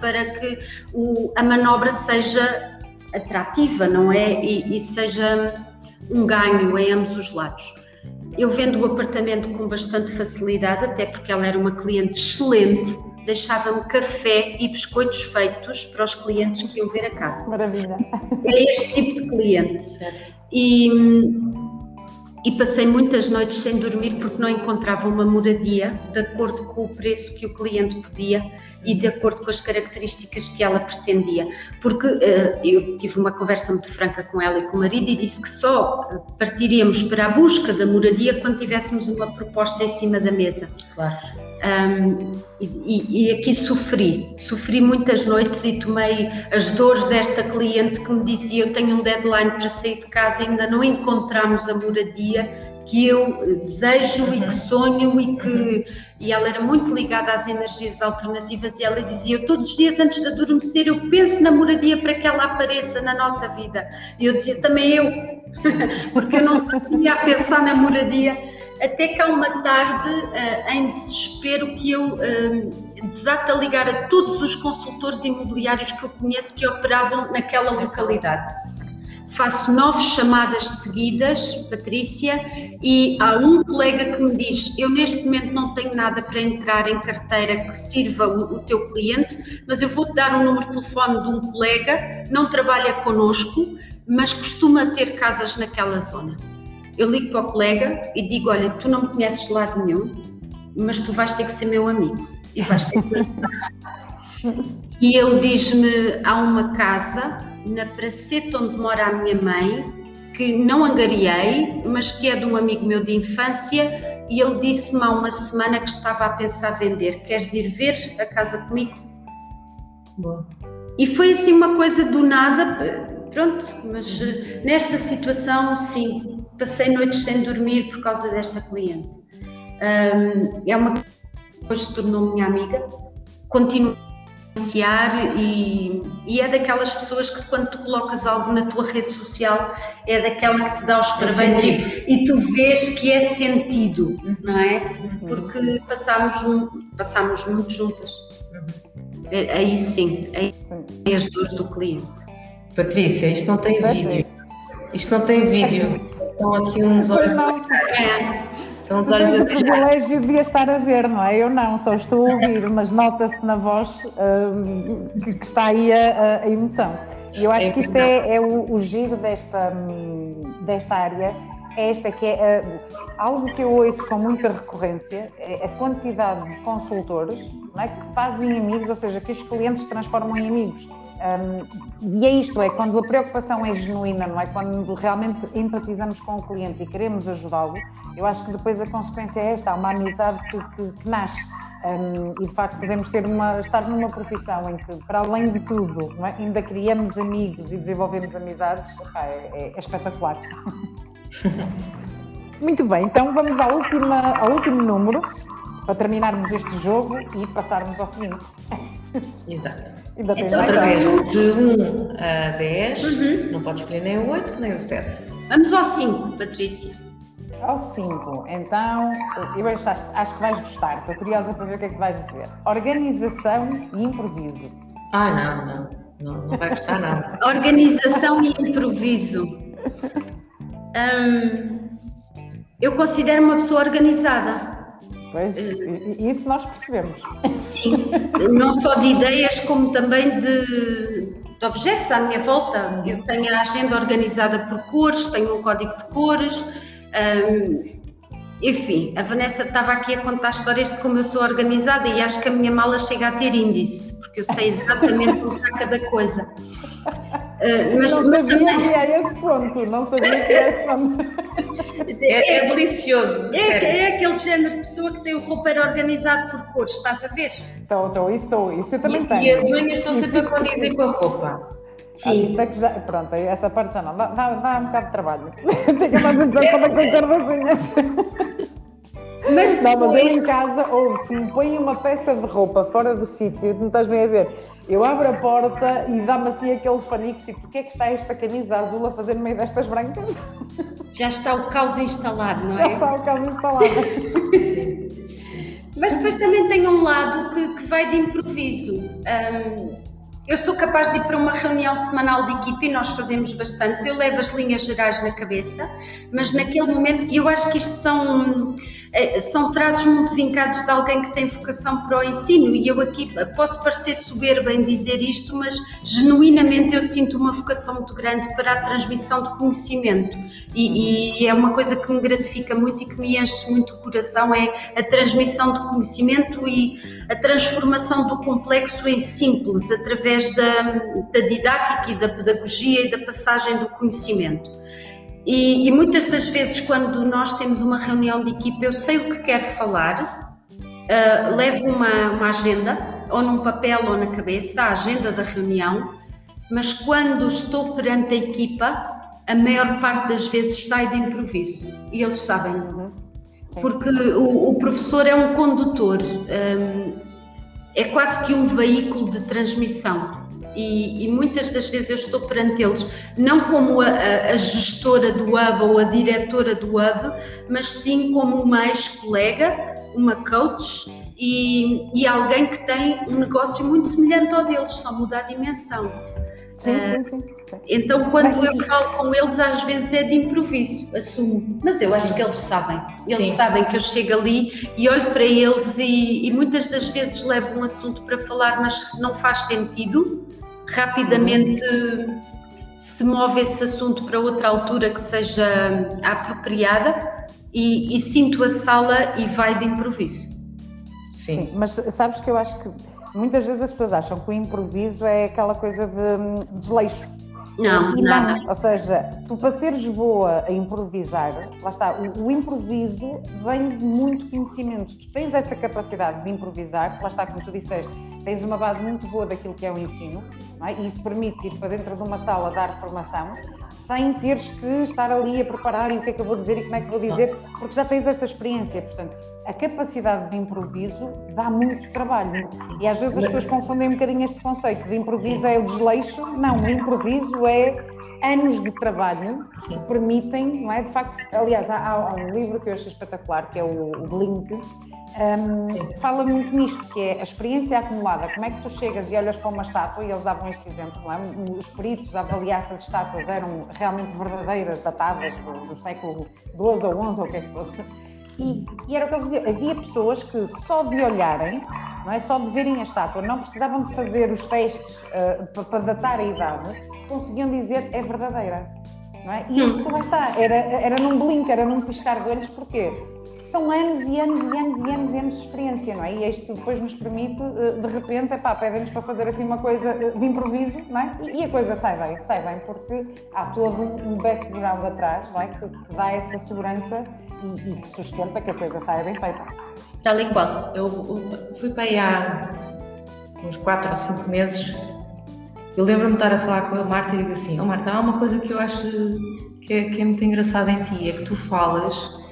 [0.00, 0.58] para que
[0.92, 2.78] o, a manobra seja
[3.14, 4.42] atrativa, não é?
[4.42, 5.54] E, e seja
[6.10, 7.74] um ganho em ambos os lados.
[8.36, 13.82] Eu vendo o apartamento com bastante facilidade, até porque ela era uma cliente excelente deixava-me
[13.84, 17.48] café e biscoitos feitos para os clientes que iam ver a casa.
[17.48, 17.96] Maravilha.
[18.46, 19.84] É este tipo de cliente.
[19.84, 20.34] Certo.
[20.52, 20.88] E,
[22.44, 26.88] e passei muitas noites sem dormir porque não encontrava uma moradia de acordo com o
[26.88, 28.44] preço que o cliente podia
[28.84, 31.48] e de acordo com as características que ela pretendia.
[31.80, 35.16] Porque uh, eu tive uma conversa muito franca com ela e com o marido e
[35.16, 36.02] disse que só
[36.38, 40.68] partiríamos para a busca da moradia quando tivéssemos uma proposta em cima da mesa.
[40.94, 41.43] Claro.
[41.64, 48.12] Um, e, e, aqui sofri, sofri muitas noites e tomei as dores desta cliente que
[48.12, 52.74] me dizia: Eu tenho um deadline para sair de casa, ainda não encontramos a moradia
[52.86, 54.34] que eu desejo uhum.
[54.34, 54.50] e que uhum.
[54.50, 55.86] sonho e que
[56.20, 59.98] e ela era muito ligada às energias alternativas e ela dizia eu todos os dias
[59.98, 64.26] antes de adormecer eu penso na moradia para que ela apareça na nossa vida e
[64.26, 65.04] eu dizia também eu
[66.12, 68.36] porque eu não tinha a pensar na moradia
[68.80, 74.08] até que há uma tarde, uh, em desespero, que eu uh, desato a ligar a
[74.08, 78.52] todos os consultores imobiliários que eu conheço que operavam naquela localidade.
[79.28, 82.40] faço nove chamadas seguidas, Patrícia,
[82.82, 86.88] e há um colega que me diz: Eu neste momento não tenho nada para entrar
[86.88, 90.72] em carteira que sirva o, o teu cliente, mas eu vou-te dar um número de
[90.72, 96.53] telefone de um colega, não trabalha connosco, mas costuma ter casas naquela zona.
[96.96, 100.12] Eu ligo para o colega e digo: Olha, tu não me conheces de lado nenhum,
[100.76, 103.14] mas tu vais ter que ser meu amigo e vais ter que
[105.00, 109.92] E ele diz-me: Há uma casa na praceta onde mora a minha mãe,
[110.36, 115.02] que não angariei, mas que é de um amigo meu de infância, e ele disse-me
[115.02, 117.20] há uma semana que estava a pensar vender.
[117.24, 118.94] Queres ir ver a casa comigo?
[120.18, 120.44] Bom.
[120.98, 127.24] E foi assim uma coisa do nada, pronto, mas eh, nesta situação, sim, passei noites
[127.24, 129.08] sem dormir por causa desta cliente.
[129.80, 131.04] Um, é uma que
[131.68, 132.88] hoje se tornou minha amiga,
[133.48, 133.96] continuo
[135.36, 139.74] e, e, é daquelas pessoas que quando tu colocas algo na tua rede social
[140.06, 144.16] é daquela que te dá os é parabéns e, e, tu vês que é sentido,
[144.42, 144.76] não é?
[144.76, 145.28] Uhum.
[145.28, 146.34] Porque passámos,
[146.96, 148.16] passámos muito juntas.
[149.30, 150.54] É, aí sim, aí
[151.04, 152.06] é as dores do cliente.
[152.76, 154.26] Patrícia, isto não tem vídeo.
[154.92, 156.13] Isto não tem vídeo.
[156.34, 157.36] Estão aqui uns olhos.
[157.36, 158.42] É.
[158.84, 161.36] Então, os olhos o privilégio devia estar a ver, não é?
[161.36, 165.92] Eu não, só estou a ouvir, mas nota-se na voz um, que, que, está aí
[165.92, 166.92] a, a, emoção.
[167.32, 169.72] E eu acho que isso é, é o, o, giro desta,
[170.62, 171.34] desta área,
[171.76, 176.48] é esta que é uh, algo que eu ouço com muita recorrência, é a quantidade
[176.48, 177.38] de consultores
[177.78, 177.88] é?
[177.88, 180.86] que fazem amigos, ou seja, que os clientes transformam em amigos.
[181.24, 184.46] Um, e é isto, é quando a preocupação é genuína, não é?
[184.46, 187.78] Quando realmente empatizamos com o cliente e queremos ajudá-lo,
[188.14, 191.40] eu acho que depois a consequência é esta, há uma amizade que, que, que nasce.
[191.84, 195.60] Um, e de facto podemos ter uma, estar numa profissão em que, para além de
[195.60, 196.34] tudo, é?
[196.38, 200.38] ainda criamos amigos e desenvolvemos amizades, é, é, é espetacular.
[202.60, 205.20] Muito bem, então vamos à última, ao último número
[205.84, 208.44] para terminarmos este jogo e passarmos ao seguinte.
[209.46, 210.03] Exato.
[210.16, 213.52] Ainda tem então, mais através de 1 a 10, uhum.
[213.52, 215.24] não pode escolher nem o 8 nem o 7.
[215.48, 216.94] Vamos ao 5, Patrícia.
[217.62, 219.12] Ao 5, então,
[219.56, 222.26] eu acho, acho que vais gostar, estou curiosa para ver o que é que vais
[222.26, 222.46] dizer.
[222.64, 224.70] Organização e improviso.
[225.12, 227.38] Ah, não, não, não, não vai gostar nada.
[227.44, 229.44] Organização e improviso.
[230.94, 231.88] Hum,
[232.80, 234.83] eu considero uma pessoa organizada.
[235.34, 235.52] Pois,
[236.20, 237.20] isso nós percebemos.
[237.58, 238.08] Sim,
[238.52, 243.02] não só de ideias, como também de, de, objetos à minha volta.
[243.04, 246.64] Eu tenho a agenda organizada por cores, tenho um código de cores.
[247.50, 248.00] Um,
[248.62, 252.40] enfim, a Vanessa estava aqui a contar histórias de como eu sou organizada e acho
[252.40, 256.10] que a minha mala chega a ter índice, porque eu sei exatamente como está cada
[256.10, 256.48] coisa.
[257.54, 258.88] Uh, mas, não mas sabia também...
[258.88, 261.18] que era esse ponto, não sabia que era esse ponto.
[262.20, 263.50] É, é delicioso.
[263.54, 267.28] É, é, aquele género de pessoa que tem o roupeiro organizado por cores, estás a
[267.28, 267.52] ver?
[267.80, 269.42] Estou, estou, isso estou, isso eu também e, tenho.
[269.42, 271.68] E as unhas estão sempre a condizer com a roupa.
[272.14, 272.30] Sim.
[272.30, 275.06] Ah, isso é que já, pronto, essa parte já não, dá, dá, dá um bocado
[275.06, 275.52] de trabalho.
[275.98, 277.90] Fica mais um pouco para cor das unhas.
[279.52, 283.14] Mas não, mas eu em casa, ou se me põe uma peça de roupa fora
[283.14, 284.48] do sítio, não estás bem a ver,
[284.88, 288.34] eu abro a porta e dá-me assim aquele fanico, tipo, porquê é que está esta
[288.34, 290.36] camisa azul a fazer no meio destas brancas?
[291.12, 292.84] Já está o caos instalado, não é?
[292.84, 293.84] Já está o caos instalado.
[295.96, 298.96] Mas depois também tem um lado que, que vai de improviso.
[298.96, 299.96] Um,
[300.46, 304.04] eu sou capaz de ir para uma reunião semanal de equipe e nós fazemos bastantes.
[304.04, 305.88] Eu levo as linhas gerais na cabeça,
[306.32, 308.74] mas naquele momento, e eu acho que isto são,
[309.38, 312.74] são traços muito vincados de alguém que tem vocação para o ensino.
[312.74, 317.94] E eu aqui posso parecer soberba em dizer isto, mas genuinamente eu sinto uma vocação
[317.94, 320.36] muito grande para a transmissão de conhecimento.
[320.74, 323.98] E, e é uma coisa que me gratifica muito e que me enche muito o
[323.98, 330.82] coração: é a transmissão de conhecimento e a transformação do complexo em simples através da,
[331.32, 334.83] da didática e da pedagogia e da passagem do conhecimento.
[335.46, 339.24] E, e, muitas das vezes, quando nós temos uma reunião de equipa, eu sei o
[339.24, 344.92] que quero falar, uh, levo uma, uma, agenda, ou num papel ou na cabeça, a
[344.92, 346.14] agenda da reunião,
[346.70, 351.86] mas quando estou perante a equipa, a maior parte das vezes sai de improviso.
[352.10, 352.72] E eles sabem.
[352.72, 353.12] Uhum
[353.80, 357.12] porque o, o professor é um condutor, um,
[357.94, 360.43] é quase que um veículo de transmissão.
[360.74, 363.06] E, e, muitas das vezes eu estou perante eles,
[363.36, 367.32] não como a, a, gestora do hub ou a diretora do hub,
[367.68, 374.08] mas sim como uma ex-colega, uma coach e, e, alguém que tem um negócio muito
[374.08, 376.12] semelhante ao deles, só muda a dimensão.
[376.78, 377.54] Sim, uh, sim, sim.
[377.88, 381.80] Então, quando eu falo com eles, às vezes é de improviso, assumo.
[381.82, 383.00] Mas eu acho que eles sabem.
[383.26, 383.52] Eles Sim.
[383.52, 387.78] sabem que eu chego ali e olho para eles e, e, muitas das vezes levo
[387.78, 390.46] um assunto para falar, mas se não faz sentido,
[390.88, 391.82] rapidamente
[392.96, 395.66] se move esse assunto para outra altura que seja
[396.22, 400.48] apropriada e, e sinto a sala e vai de improviso.
[401.34, 401.66] Sim.
[401.66, 402.90] Sim, mas sabes que eu acho que
[403.34, 407.28] muitas vezes as pessoas acham que o improviso é aquela coisa de hum, desleixo
[407.78, 408.56] não, e nada.
[408.56, 408.68] Não.
[408.68, 414.04] Ou seja, tu para seres boa a improvisar, lá está, o, o, improviso vem de
[414.04, 415.16] muito conhecimento.
[415.16, 418.12] Tu tens essa capacidade de improvisar, lá está, como tu disseste,
[418.44, 420.42] tens uma base muito boa daquilo que é o ensino,
[420.86, 420.92] é?
[420.92, 423.54] e isso permite ir para dentro de uma sala dar formação,
[424.06, 426.78] sem teres que estar ali a preparar e o que é que eu vou dizer
[426.78, 429.00] e como é que vou dizer, porque já tens essa experiência.
[429.00, 429.34] Portanto,
[429.66, 432.68] a capacidade de improviso dá muito trabalho.
[433.00, 436.46] E às vezes as pessoas confundem um bocadinho este conceito de improviso é o desleixo.
[436.58, 437.96] Não, o improviso é
[438.42, 441.02] anos de trabalho que permitem, não é?
[441.02, 444.78] De facto, aliás, há, há, um livro que eu achei espetacular, que é o Blink,
[445.36, 448.48] um, fala muito nisto, que é a experiência acumulada.
[448.54, 451.20] Como é que tu chegas e olhas para uma estátua, e eles davam este exemplo,
[451.22, 451.36] não é?
[451.76, 457.32] os peritos avaliar se as estátuas eram realmente verdadeiras, datadas do, do século XII ou
[457.32, 458.04] XI ou o que é que fosse.
[458.58, 461.82] E, e, era o que eles diziam, havia pessoas que só de olharem,
[462.24, 462.38] não é?
[462.38, 466.38] só de verem a estátua, não precisavam de fazer os testes uh, para, para datar
[466.38, 468.88] a idade, conseguiam dizer é verdadeira.
[469.44, 469.66] Não é?
[469.68, 473.12] E isto, lá está, era, era num blink, era num piscar de olhos, porquê?
[473.74, 476.32] São anos e anos e anos e anos e anos de experiência, não é?
[476.32, 480.10] E isto depois nos permite, eh, de repente, epá, pedem-nos para fazer assim uma coisa
[480.10, 481.32] eh, de improviso, não é?
[481.52, 485.66] E a coisa sai bem, sai bem, porque há todo um background atrás, não é?
[485.66, 487.24] Que, dá essa segurança
[487.64, 489.66] e, e, que sustenta que a coisa saia bem feita.
[490.22, 490.92] Tal e qual.
[490.94, 491.10] Eu
[491.80, 492.70] fui para aí há
[493.64, 494.94] uns 4 ou 5 meses.
[495.96, 498.20] Eu lembro-me de estar a falar com a Marta e digo assim: Oh Marta, há
[498.20, 499.08] uma coisa que eu acho
[499.80, 502.43] que é, que é muito engraçada em ti, é que tu falas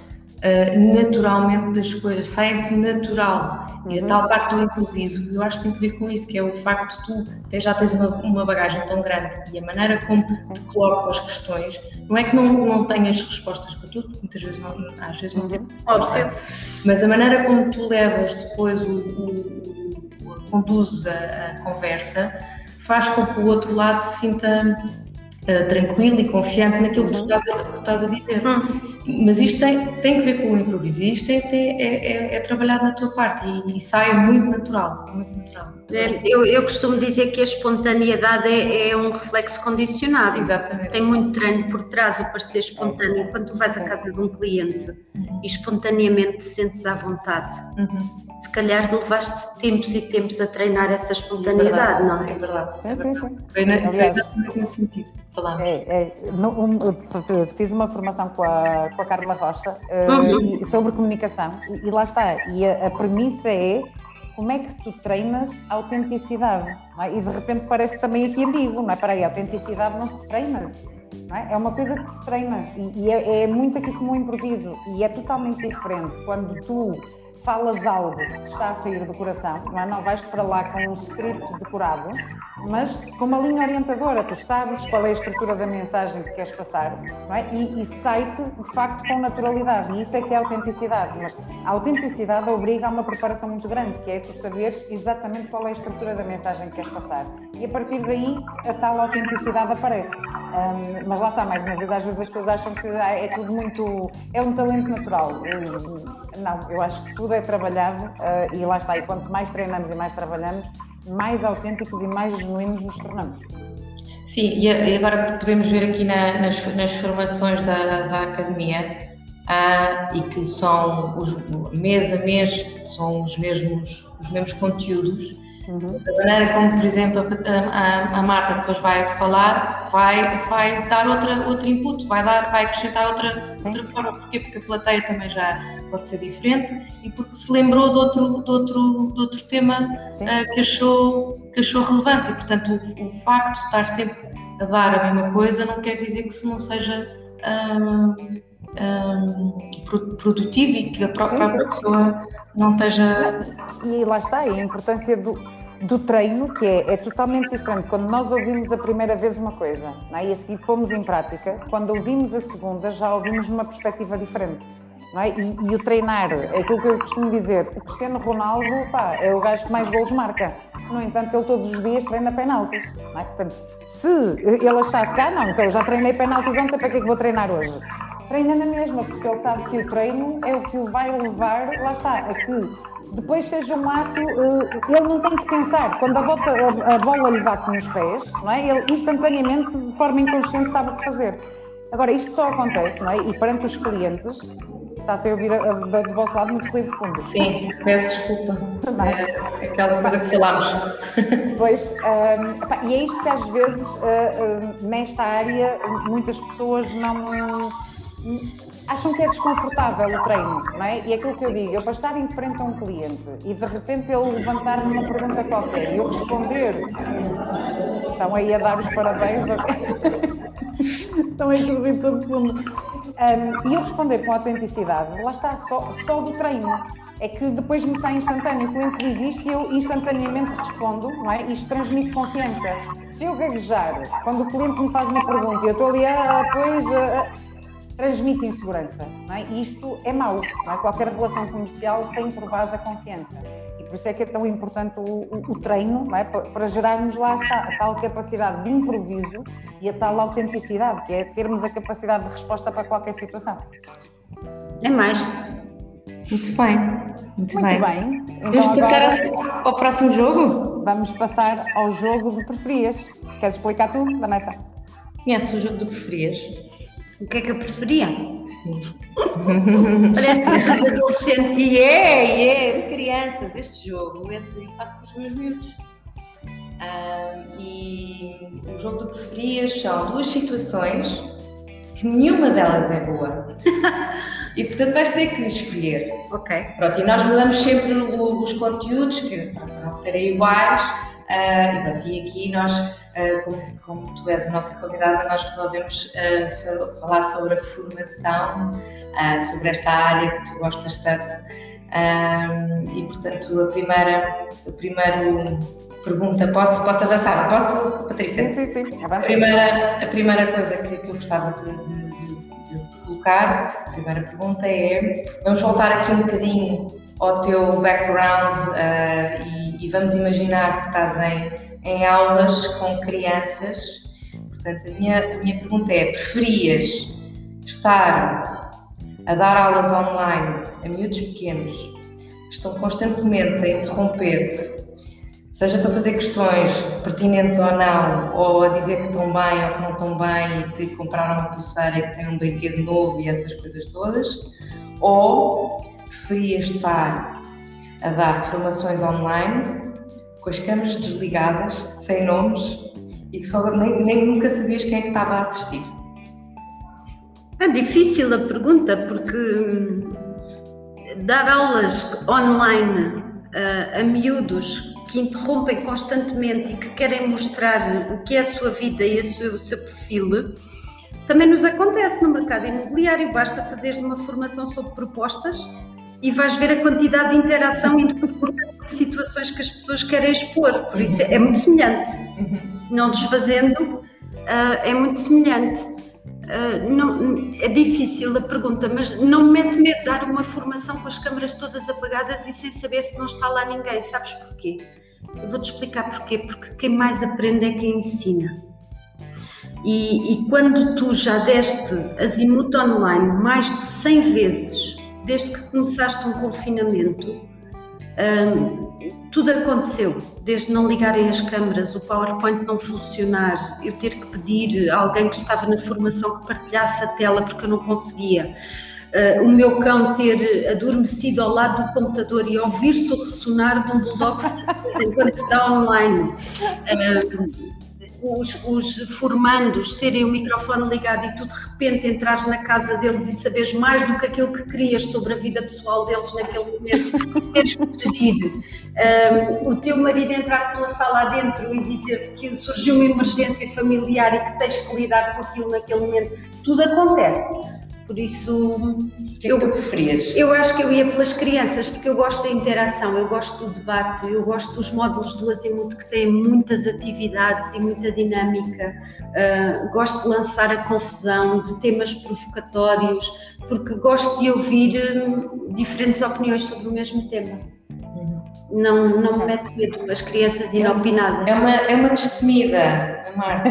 [0.42, 3.82] uh, naturalmente das coisas, sai-te natural.
[3.84, 3.92] Uhum.
[3.92, 4.08] E a uhum.
[4.08, 6.52] tal parte do improviso, eu acho que tem que ver com isso, que é o
[6.58, 10.60] facto de tu já tens uma, uma bagagem tão grande e a maneira como te
[10.72, 14.60] colocam as questões, não é que não, não tenhas respostas para tudo, porque muitas vezes
[14.60, 15.48] não, às vezes não uhum.
[15.48, 16.32] tens resposta,
[16.84, 22.32] mas a maneira como tu levas depois o, o, o conduzes a, a conversa
[22.78, 24.76] faz com que o outro lado se sinta
[25.42, 28.42] uh, tranquilo e confiante naquilo que tu estás a, estás a dizer.
[28.46, 29.24] Uhum.
[29.24, 32.84] Mas isto tem, tem que ver com o improviso, isto é, é, é, é trabalhado
[32.84, 35.72] na tua parte e, e, sai muito natural, muito natural.
[35.90, 40.40] É, eu, eu costumo dizer que a espontaneidade é, é, um reflexo condicionado.
[40.40, 40.90] Exatamente.
[40.90, 43.30] Tem muito treino por trás o parecer espontâneo.
[43.30, 45.40] Quando tu vais à casa de um cliente uhum.
[45.42, 48.36] e espontaneamente te sentes à vontade, uhum.
[48.36, 52.32] se calhar levaste tempos e tempos a treinar essa espontaneidade, não é?
[52.32, 52.78] É verdade.
[52.84, 53.38] É, sim, sim.
[53.52, 55.22] Foi, exatamente nesse sentido.
[55.60, 56.78] É, é, um,
[57.56, 60.64] fiz uma formação com a, com a Carla Rocha uh, uhum.
[60.66, 62.36] sobre comunicação e, e, lá está.
[62.50, 63.82] E a, a, premissa é
[64.34, 66.76] como é que tu treinas a autenticidade.
[66.98, 67.16] É?
[67.16, 68.96] E de repente parece também aqui ambíguo, não é?
[68.96, 70.70] Para aí, a autenticidade não se treina.
[71.28, 71.52] Não é?
[71.52, 74.76] é uma coisa que se treina e, e é, é muito aqui como um improviso
[74.88, 76.94] e é totalmente diferente quando tu
[77.42, 79.86] falas algo que está a sair do coração, não, é?
[79.86, 82.10] não vais para lá com um script decorado,
[82.68, 86.52] mas com uma linha orientadora, tu sabes qual é a estrutura da mensagem que queres
[86.52, 86.96] passar,
[87.28, 87.46] não é?
[87.52, 91.70] E, e sai-te de facto com naturalidade, e isso é que é autenticidade, mas a
[91.70, 95.72] autenticidade obriga a uma preparação muito grande, que é tu saberes exatamente qual é a
[95.72, 100.16] estrutura da mensagem que queres passar, e a partir daí a tal autenticidade aparece.
[100.52, 103.28] Um, mas lá está, mais uma vez, às vezes as pessoas acham que ah, é
[103.28, 104.10] tudo muito.
[104.34, 105.40] é um talento natural.
[106.38, 108.98] Não, eu acho que tudo é trabalhado uh, e lá está.
[108.98, 110.68] E quanto mais treinamos e mais trabalhamos,
[111.08, 113.38] mais autênticos e mais genuínos nos tornamos.
[114.26, 119.08] Sim, e agora podemos ver aqui na, nas, nas, formações da, da academia
[119.42, 121.36] uh, e que são os,
[121.72, 125.36] mês a mês são os mesmos, os mesmos conteúdos
[125.68, 125.98] Uhum.
[125.98, 131.46] Da maneira como, por exemplo, a, a, Marta depois vai falar, vai, vai dar outra,
[131.46, 134.12] outro input, vai, dar, vai acrescentar outra, outra forma.
[134.18, 134.40] Porquê?
[134.40, 135.60] Porque a plateia também já
[135.90, 136.74] pode ser diferente
[137.04, 141.60] e porque se lembrou de outro, de outro, de outro tema uh, que, achou, que
[141.60, 142.30] achou relevante.
[142.30, 144.30] E, portanto, o, o, facto de estar sempre
[144.60, 147.06] a dar a mesma coisa não quer dizer que se não seja.
[147.44, 151.68] Um, um, produtivo e que a própria sim, sim.
[151.68, 153.46] pessoa não esteja.
[153.84, 155.32] E lá está, a importância do,
[155.82, 157.88] do treino, que é, é, totalmente diferente.
[157.88, 160.26] Quando nós ouvimos a primeira vez uma coisa é?
[160.26, 164.66] e a seguir fomos em prática, quando ouvimos a segunda, já ouvimos numa perspectiva diferente.
[165.16, 165.28] É?
[165.28, 169.34] E, e, o treinar, é aquilo que eu costumo dizer: o Cristiano Ronaldo pá, é
[169.34, 170.54] o gajo que mais gols marca.
[170.90, 172.82] no entanto, ele todos os dias treina penaltis.
[173.14, 173.22] É?
[173.22, 173.54] Portanto,
[173.84, 177.00] se ele achasse que, ah, não, então eu já treinei penaltis ontem, para que é
[177.00, 177.78] que vou treinar hoje?
[178.32, 181.68] Treina na mesma, porque ele sabe que o treino é o que o vai levar,
[181.82, 182.66] lá está, a que
[183.12, 185.98] depois seja um ato, eh, ele não tem que pensar.
[185.98, 188.68] Quando a, volta, a bola lhe bate nos pés, não é?
[188.70, 191.38] ele instantaneamente, de forma inconsciente, sabe o que fazer.
[191.92, 193.18] Agora, isto só acontece, não é?
[193.18, 194.38] E perante os clientes,
[194.98, 197.20] está-se a ouvir a, a, do vosso lado muito ruído de fundo.
[197.20, 198.58] Sim, peço desculpa.
[199.60, 200.74] É aquela coisa que falámos.
[201.58, 205.78] Pois, um, e é isto que às vezes, uh, uh, nesta área,
[206.08, 207.70] muitas pessoas não
[208.86, 211.00] acham que é desconfortável o treino, não é?
[211.06, 213.54] E é aquilo que eu digo, eu para estar em frente a um cliente e
[213.54, 216.74] de repente ele levantar-me uma pergunta qualquer e eu responder,
[218.10, 221.22] estão aí a dar os parabéns, ok?
[221.30, 222.52] estão aí tudo em todo fundo.
[222.52, 227.02] Um, e eu responder com autenticidade, lá está, só, só do treino.
[227.20, 231.30] É que depois me sai instantâneo, o cliente diz isto e eu instantaneamente respondo, não
[231.30, 231.42] é?
[231.42, 232.68] Isto transmite confiança.
[233.10, 236.44] Se eu gaguejar, quando o cliente me faz uma pergunta e eu estou ali, ah,
[236.52, 236.84] pois.
[236.90, 237.28] Ah,
[238.02, 239.06] transmite insegurança.
[239.28, 239.44] Não é?
[239.44, 240.42] E isto é mau.
[240.42, 240.76] É?
[240.78, 243.38] Qualquer relação comercial tem por base a confiança.
[243.78, 246.24] E por isso é que é tão importante o, o, o treino é?
[246.24, 249.44] para, para, gerarmos lá a tal capacidade de improviso
[249.80, 253.56] e a tal autenticidade, que é termos a capacidade de resposta para qualquer situação.
[254.82, 255.24] É mais.
[256.28, 256.78] Muito bem.
[257.36, 257.80] Muito, Muito bem.
[257.80, 258.24] bem.
[258.30, 260.84] Então, vamos passar ao, ao próximo jogo?
[260.84, 263.08] Vamos passar ao jogo de preferias.
[263.38, 264.54] Queres explicar tu, Vanessa?
[265.22, 266.71] Conheces o jogo de preferias?
[267.22, 268.06] O que é que eu preferia?
[268.06, 268.80] Sim.
[270.12, 271.60] Parece coisa de adolescente.
[271.60, 273.52] E é, e é, de crianças.
[273.54, 275.76] Este jogo é de, faço para os meus miúdos.
[276.44, 278.36] Um, e
[278.74, 281.22] o jogo de preferias são duas situações
[281.94, 283.56] que nenhuma delas é boa.
[284.56, 286.12] e portanto vais ter que escolher.
[286.32, 286.56] Ok.
[286.76, 290.82] Pronto, e nós mudamos sempre os conteúdos que para não serem iguais.
[291.30, 292.72] Uh, e pronto, e aqui nós
[293.44, 299.40] como, como, tu és a nossa convidada, nós resolvemos uh, falar sobre a formação, uh,
[299.40, 301.34] sobre esta área que tu gostas tanto.
[302.94, 305.58] e, portanto, a primeira, a primeira
[306.04, 307.48] pergunta, posso, posso avançar?
[307.50, 308.48] Posso, Patrícia?
[308.48, 309.04] Sim, sim, sim.
[309.04, 313.90] A primeira, a primeira coisa que, que eu gostava de, de, de, de colocar, a
[313.90, 318.54] primeira pergunta é: vamos voltar aqui um bocadinho ao teu background
[319.46, 324.02] e, e vamos imaginar que estás em em aulas com crianças.
[324.48, 327.08] Portanto, a minha, a minha pergunta é: preferias
[327.66, 328.88] estar
[329.26, 334.82] a dar aulas online a miúdos pequenos que estão constantemente a interromper-te,
[335.52, 339.82] seja para fazer questões pertinentes ou não, ou a dizer que estão bem ou que
[339.82, 343.28] não estão bem e que compraram uma pulseira e que têm um brinquedo novo e
[343.28, 344.38] essas coisas todas,
[345.00, 347.42] ou preferias estar
[348.02, 349.91] a dar formações online
[350.42, 352.78] com as câmaras desligadas, sem nomes
[353.32, 355.82] e que só, nem, nem nunca sabias quem é estava a assistir?
[357.60, 360.08] É difícil a pergunta porque hum,
[361.24, 363.22] dar aulas online
[363.54, 368.70] uh, a miúdos que interrompem constantemente e que querem mostrar o que é a sua
[368.70, 370.56] vida e seu, o seu perfil
[371.28, 373.32] também nos acontece no mercado imobiliário.
[373.32, 375.58] Basta fazer uma formação sobre propostas
[376.20, 378.18] e vais ver a quantidade de interação entre
[378.94, 380.72] situações que as pessoas querem expor.
[380.86, 382.10] Por isso é muito semelhante.
[382.90, 385.82] Não desfazendo, uh, é muito semelhante.
[385.82, 391.08] Uh, não, é difícil a pergunta, mas não me mete medo dar uma formação com
[391.08, 394.00] as câmaras todas apagadas e sem saber se não está lá ninguém.
[394.00, 394.76] Sabes porquê?
[395.40, 396.38] Eu vou-te explicar porquê.
[396.38, 398.62] Porque quem mais aprende é quem ensina.
[399.84, 406.26] E, e quando tu já deste azimuth online mais de 100 vezes desde que começaste
[406.26, 407.48] um confinamento,
[408.18, 408.92] um,
[409.30, 414.90] tudo aconteceu, desde não ligarem as câmaras, o PowerPoint não funcionar, eu ter que pedir
[414.90, 418.54] a alguém que estava na formação que partilhasse a tela porque eu não conseguia,
[419.14, 423.96] uh, o meu cão ter adormecido ao lado do computador e ouvir-se o ressonar de
[423.96, 424.42] um bulldog
[425.00, 426.34] enquanto está online.
[428.22, 433.26] Os, os formandos terem o microfone ligado e tu de repente entrares na casa deles
[433.26, 437.12] e saberes mais do que aquilo que querias sobre a vida pessoal deles naquele momento,
[437.52, 438.62] teres que.
[438.92, 444.34] Um, o teu marido entrar pela sala adentro e dizer-te que surgiu uma emergência familiar
[444.34, 447.71] e que tens que lidar com aquilo naquele momento, tudo acontece.
[448.12, 448.74] Por isso.
[448.74, 449.08] O
[449.40, 450.36] que é que tu preferias?
[450.36, 453.72] Eu acho que eu ia pelas crianças, porque eu gosto da interação, eu gosto do
[453.72, 458.94] debate, eu gosto dos módulos do Azimuth que têm muitas atividades e muita dinâmica.
[459.30, 463.32] Uh, gosto de lançar a confusão, de temas provocatórios,
[463.66, 467.60] porque gosto de ouvir um, diferentes opiniões sobre o mesmo tema.
[468.70, 471.46] Não, não me mete medo as crianças inopinadas.
[471.46, 473.70] É uma, é uma destemida, Marta.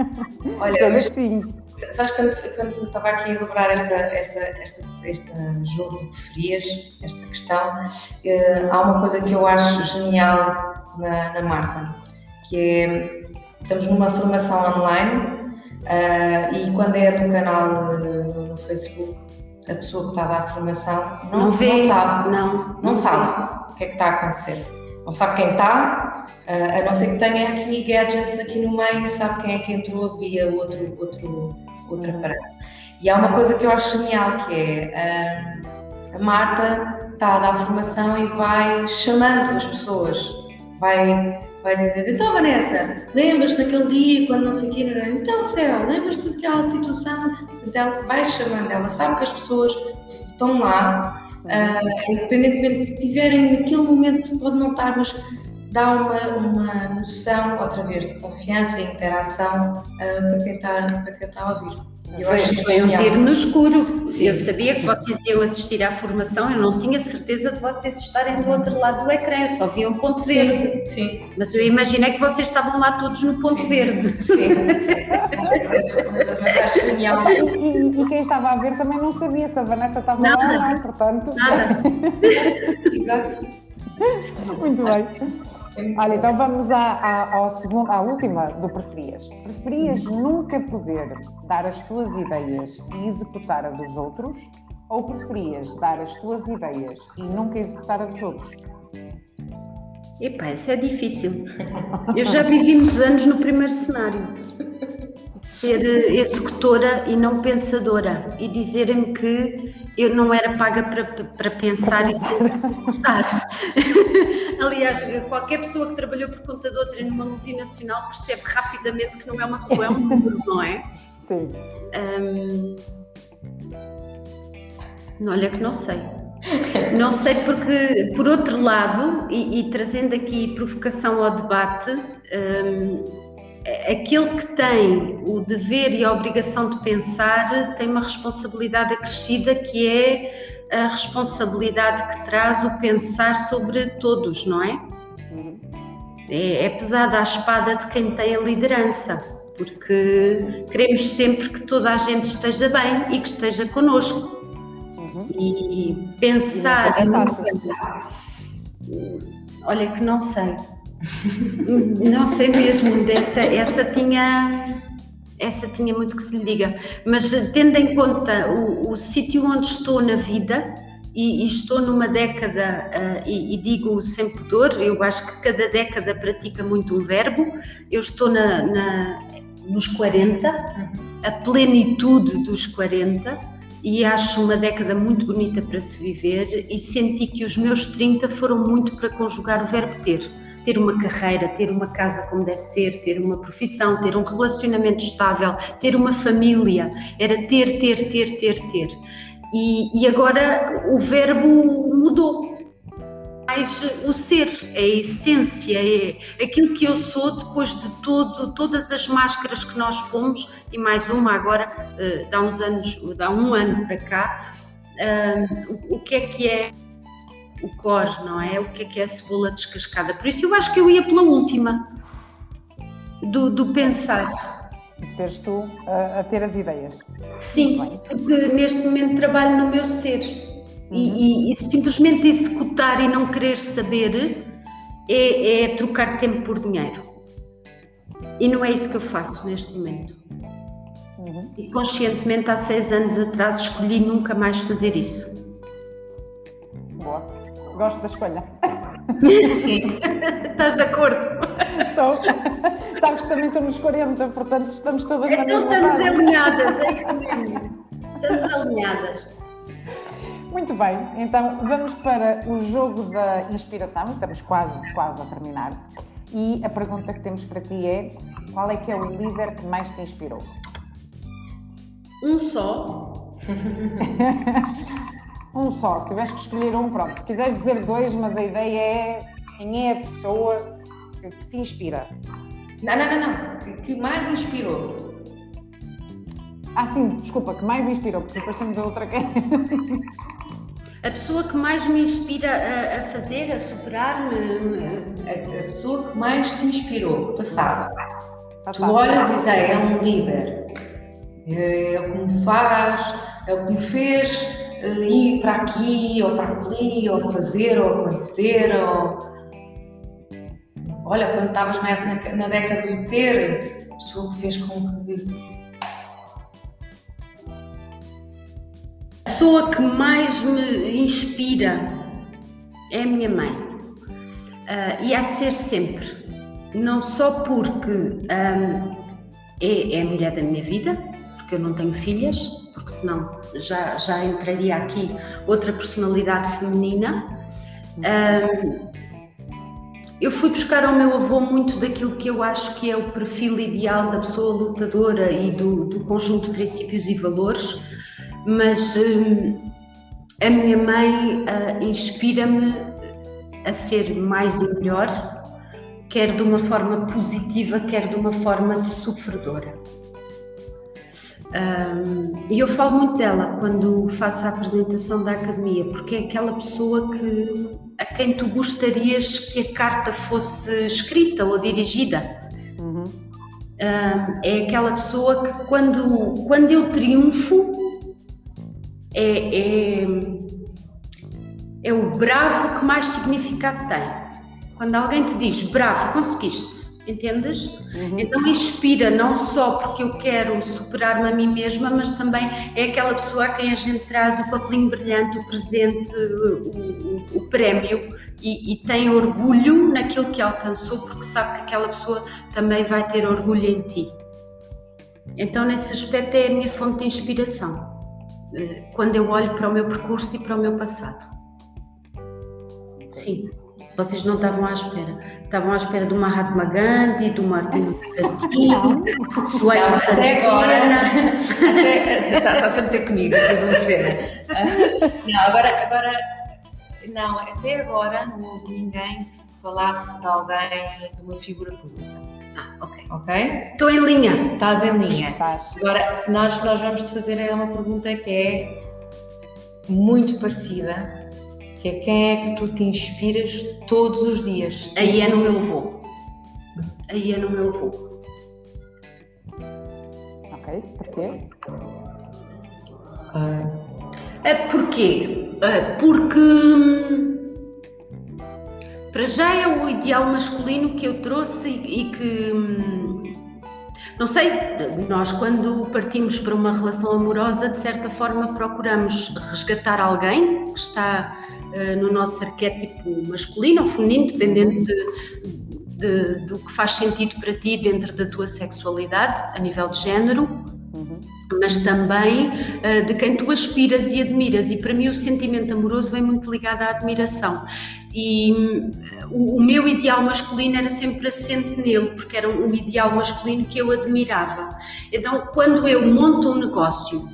[0.58, 1.42] Olha, Olha sim.
[1.90, 5.32] Sabes, quando, quando estava aqui a elaborar esta, esta, esta, este
[5.76, 6.64] jogo de preferias,
[7.02, 7.86] esta questão,
[8.24, 11.94] eh, há uma coisa que eu acho genial na, na Marta,
[12.48, 13.20] que é,
[13.60, 15.42] estamos numa formação online
[15.82, 19.16] Uh, e quando é do canal no, no, Facebook,
[19.68, 22.82] a pessoa que está a dar a formação não, não, vê, não sabe, não, não,
[22.82, 24.64] não sabe o que é que está a acontecer.
[25.04, 29.08] Não sabe quem está, uh, a não ser que tenha aqui gadgets aqui no meio,
[29.08, 31.56] sabe quem é que entrou via outro, outro,
[31.88, 32.40] outro aparelho.
[33.00, 37.38] E há uma coisa que eu acho genial, que é uh, a Marta está a
[37.38, 40.34] dar a formação e vai chamando as pessoas,
[40.78, 45.86] vai vai dizer, então Vanessa, lembras-te daquele dia quando não sei o quê, então Céu,
[45.86, 47.36] lembras-te daquela situação?
[47.64, 49.72] Então vai chamando ela, sabe que as pessoas
[50.26, 55.14] estão lá, uh, independentemente se estiverem naquele momento, pode não estar, mas
[55.72, 61.12] dá uma, uma noção, outra vez, de confiança e interação uh, para, quem está, para
[61.12, 61.92] quem está a ouvir.
[62.26, 64.06] Foi, foi, um tiro no escuro.
[64.06, 64.24] Sim.
[64.24, 68.42] Eu sabia que vocês iam assistir à formação, eu não tinha certeza de vocês estarem
[68.42, 70.90] do outro lado do ecrã, eu só via um ponto verde.
[70.90, 71.22] Sim.
[71.38, 73.68] Mas eu imaginei que vocês estavam lá todos no ponto sim.
[73.68, 74.08] verde.
[74.22, 75.06] Sim, sim.
[77.56, 80.36] e, e, quem estava a ver também não sabia se a Vanessa estava Nada.
[80.36, 81.34] lá, não, portanto.
[81.34, 81.82] Nada.
[82.92, 83.46] Exato.
[84.58, 85.06] Muito bem.
[85.98, 89.26] Olha, então vamos à, à, ao segundo, à última do preferias.
[89.42, 94.36] Preferias nunca poder dar as tuas ideias e executar a dos outros
[94.90, 98.50] ou preferias dar as tuas ideias e nunca executar a dos outros?
[100.20, 101.46] Epá, isso é difícil.
[102.14, 104.28] Eu já vivi muitos anos no primeiro cenário.
[105.40, 108.36] De ser executora e não pensadora.
[108.38, 113.24] E dizerem-me que eu não era paga para, para pensar e executar.
[114.64, 119.40] Aliás, qualquer pessoa que trabalhou por conta de outra numa multinacional percebe rapidamente que não
[119.40, 120.82] é uma pessoa, é um número, não é?
[121.22, 121.48] Sim.
[122.20, 122.76] Um,
[125.28, 126.00] olha que não sei.
[126.98, 133.21] Não sei porque, por outro lado, e, e trazendo aqui provocação ao debate, um,
[133.64, 139.86] aquele que tem o dever e a obrigação de pensar tem uma responsabilidade acrescida que
[139.86, 144.80] é a responsabilidade que traz o pensar sobre todos, não é?
[146.28, 149.22] É, é pesada a espada de quem tem a liderança,
[149.56, 154.40] porque queremos sempre que toda a gente esteja bem e que esteja connosco.
[154.96, 155.26] Uhum.
[155.38, 157.02] E pensar.
[157.02, 157.26] E não
[159.64, 160.56] olha que não sei.
[162.10, 164.80] Não sei mesmo, essa, essa tinha
[165.38, 169.66] essa tinha muito que se lhe diga, mas tendo em conta o, o sítio onde
[169.66, 170.74] estou na vida
[171.14, 175.68] e, e estou numa década uh, e, e, digo sem pudor, eu acho que cada
[175.68, 177.44] década pratica muito um verbo,
[177.90, 179.28] eu estou na, na,
[179.68, 180.48] nos 40,
[181.24, 183.36] a plenitude dos 40
[183.82, 188.28] e acho uma década muito bonita para se viver e senti que os meus 30
[188.28, 190.20] foram muito para conjugar o verbo ter
[190.64, 195.02] ter uma carreira, ter uma casa como deve ser, ter uma profissão, ter um relacionamento
[195.04, 196.90] estável, ter uma família.
[197.18, 198.88] Era ter, ter, ter, ter, ter.
[199.52, 202.52] E, e agora o verbo mudou.
[203.46, 208.90] Mais o ser, é a essência, é aquilo que eu sou depois de todo, todas
[208.90, 213.52] as máscaras que nós pomos, e mais uma agora, uh, dá uns anos, dá um
[213.52, 214.54] ano para cá,
[214.94, 216.72] uh, o, o que é que é
[217.62, 218.60] o core, não é?
[218.60, 220.14] O que é que é a cebola descascada.
[220.14, 221.88] Por isso eu acho que eu ia pela última,
[223.22, 224.70] do, do pensar.
[225.16, 226.98] Seres tu a, a, ter as ideias.
[227.36, 230.20] Sim, porque neste momento trabalho no meu ser.
[230.90, 230.96] Uhum.
[230.96, 234.44] E, e, e, simplesmente executar e não querer saber
[235.08, 237.02] é, é trocar tempo por dinheiro.
[238.38, 240.14] E não é isso que eu faço neste momento.
[241.18, 241.50] Uhum.
[241.56, 245.26] E conscientemente, há seis anos atrás, escolhi nunca mais fazer isso.
[247.02, 247.26] Boa.
[247.82, 248.44] Gosto da escolha.
[249.60, 249.98] Sim.
[250.48, 251.26] Estás de acordo?
[251.88, 252.16] Estou.
[253.00, 256.92] Sabes que também estou nos 40, portanto estamos todas então, na mesma estamos alinhadas, é
[256.92, 257.84] isso mesmo.
[258.14, 259.26] Estamos alinhadas.
[260.52, 265.72] Muito bem, então vamos para o jogo da inspiração, estamos quase, quase a terminar.
[266.32, 268.14] E a pergunta que temos para ti é:
[268.52, 270.40] qual é que é o líder que mais te inspirou?
[272.22, 273.34] Um só.
[275.54, 277.14] Um só, se tiveres que escolher um, pronto.
[277.14, 279.26] Se quiseres dizer dois, mas a ideia é
[279.58, 280.78] quem é a pessoa
[281.20, 282.06] que te inspira.
[282.82, 283.76] Não, não, não, não.
[283.82, 285.12] Que mais inspirou?
[286.74, 289.22] Ah, sim, desculpa, que mais inspirou, porque depois temos a outra que é.
[291.04, 294.36] A pessoa que mais me inspira a, a fazer, a superar-me.
[295.26, 297.92] A, a, pessoa que mais te inspirou, passado.
[298.64, 298.88] Passado.
[298.88, 300.72] Tu olhas e dizes, é um líder.
[301.48, 303.14] É o que me faz,
[303.48, 308.74] é o que me fez ir para aqui, ou para ali, ou fazer, ou acontecer,
[308.74, 309.32] ou...
[311.04, 315.24] Olha, quando estavas na, na década do ter, a que fez com que
[319.42, 321.80] pessoa que mais me inspira
[322.92, 323.50] é a minha mãe.
[323.50, 326.06] Uh, e há de ser sempre.
[326.74, 328.26] Não só porque um,
[329.60, 330.94] é, é, a mulher da minha vida,
[331.36, 335.14] porque eu não tenho filhas, porque senão já, já entraria aqui
[335.46, 337.26] outra personalidade feminina.
[337.98, 338.90] Um,
[340.20, 343.58] eu fui buscar ao meu avô muito daquilo que eu acho que é o perfil
[343.58, 347.80] ideal da pessoa lutadora e do, do conjunto de princípios e valores
[348.46, 349.70] mas hum,
[350.40, 352.74] a minha mãe uh, inspira-me
[353.64, 355.08] a ser mais e melhor,
[356.08, 359.78] quer de uma forma positiva, quer de uma forma de sofredora.
[361.52, 366.54] Um, e eu falo muito dela quando faço a apresentação da academia, porque é aquela
[366.54, 372.48] pessoa que, a quem tu gostarias que a carta fosse escrita ou dirigida.
[372.78, 373.04] Uhum.
[373.04, 377.72] Um, é aquela pessoa que, quando, quando eu triunfo,
[379.14, 380.06] é, é,
[381.84, 384.22] é o bravo que mais significado tem.
[384.76, 387.66] Quando alguém te diz bravo, conseguiste, entendes?
[387.66, 388.18] Uhum.
[388.18, 393.14] Então inspira não só porque eu quero superar-me a mim mesma, mas também é aquela
[393.14, 398.08] pessoa a quem a gente traz o papelinho brilhante, o presente, o, o, o prémio
[398.40, 402.24] e, e, tem orgulho naquilo que alcançou porque sabe que aquela pessoa
[402.54, 404.12] também vai ter orgulho em ti.
[405.36, 407.92] Então, nesse aspecto, é a minha fonte de inspiração.
[408.54, 411.30] Eh, quando eu olho para o meu percurso e para o meu passado.
[413.12, 413.48] Sim,
[413.96, 415.41] vocês não estavam à espera.
[415.52, 418.72] Estavam à espera do Mahatma Gandhi, do Martin Luther King,
[419.58, 421.36] do Ayrton Até agora,
[422.34, 424.30] está, está sempre a ter comigo, uma cena.
[425.30, 426.12] Não, agora, agora,
[427.06, 432.10] não, até agora não houve ninguém que falasse de alguém, de uma figura pública.
[432.56, 433.04] Ah, ok.
[433.10, 433.34] Ok?
[433.72, 434.54] Estou em linha.
[434.54, 435.36] Estás em linha.
[435.38, 438.82] Agora, nós, nós vamos te fazer uma pergunta que é
[439.86, 441.21] muito parecida,
[441.82, 443.52] que é quem é que tu te inspiras
[443.88, 444.88] todos os dias?
[444.96, 446.00] Aí é no meu voo.
[447.10, 448.22] Aí é no meu voo.
[450.52, 451.48] Ok, porquê?
[453.34, 453.82] Uh...
[454.44, 455.50] É porquê?
[455.56, 457.52] Uh, porque hum,
[459.12, 462.52] para já é o ideal masculino que eu trouxe e, e que.
[462.52, 463.22] Hum,
[464.20, 464.50] não sei,
[465.08, 471.36] nós quando partimos para uma relação amorosa, de certa forma procuramos resgatar alguém que está
[471.72, 475.06] uh, no nosso arquétipo masculino ou feminino, dependendo de,
[475.98, 480.42] de, do que faz sentido para ti dentro da tua sexualidade, a nível de género,
[480.94, 481.20] uhum.
[481.60, 484.70] mas também uh, de quem tu aspiras e admiras.
[484.70, 487.64] E para mim o sentimento amoroso vem muito ligado à admiração.
[488.14, 488.52] E
[489.30, 493.78] o, o, meu ideal masculino era sempre assente nele, porque era um ideal masculino que
[493.78, 494.76] eu admirava.
[495.10, 497.31] Então, quando eu monto um negócio, eh,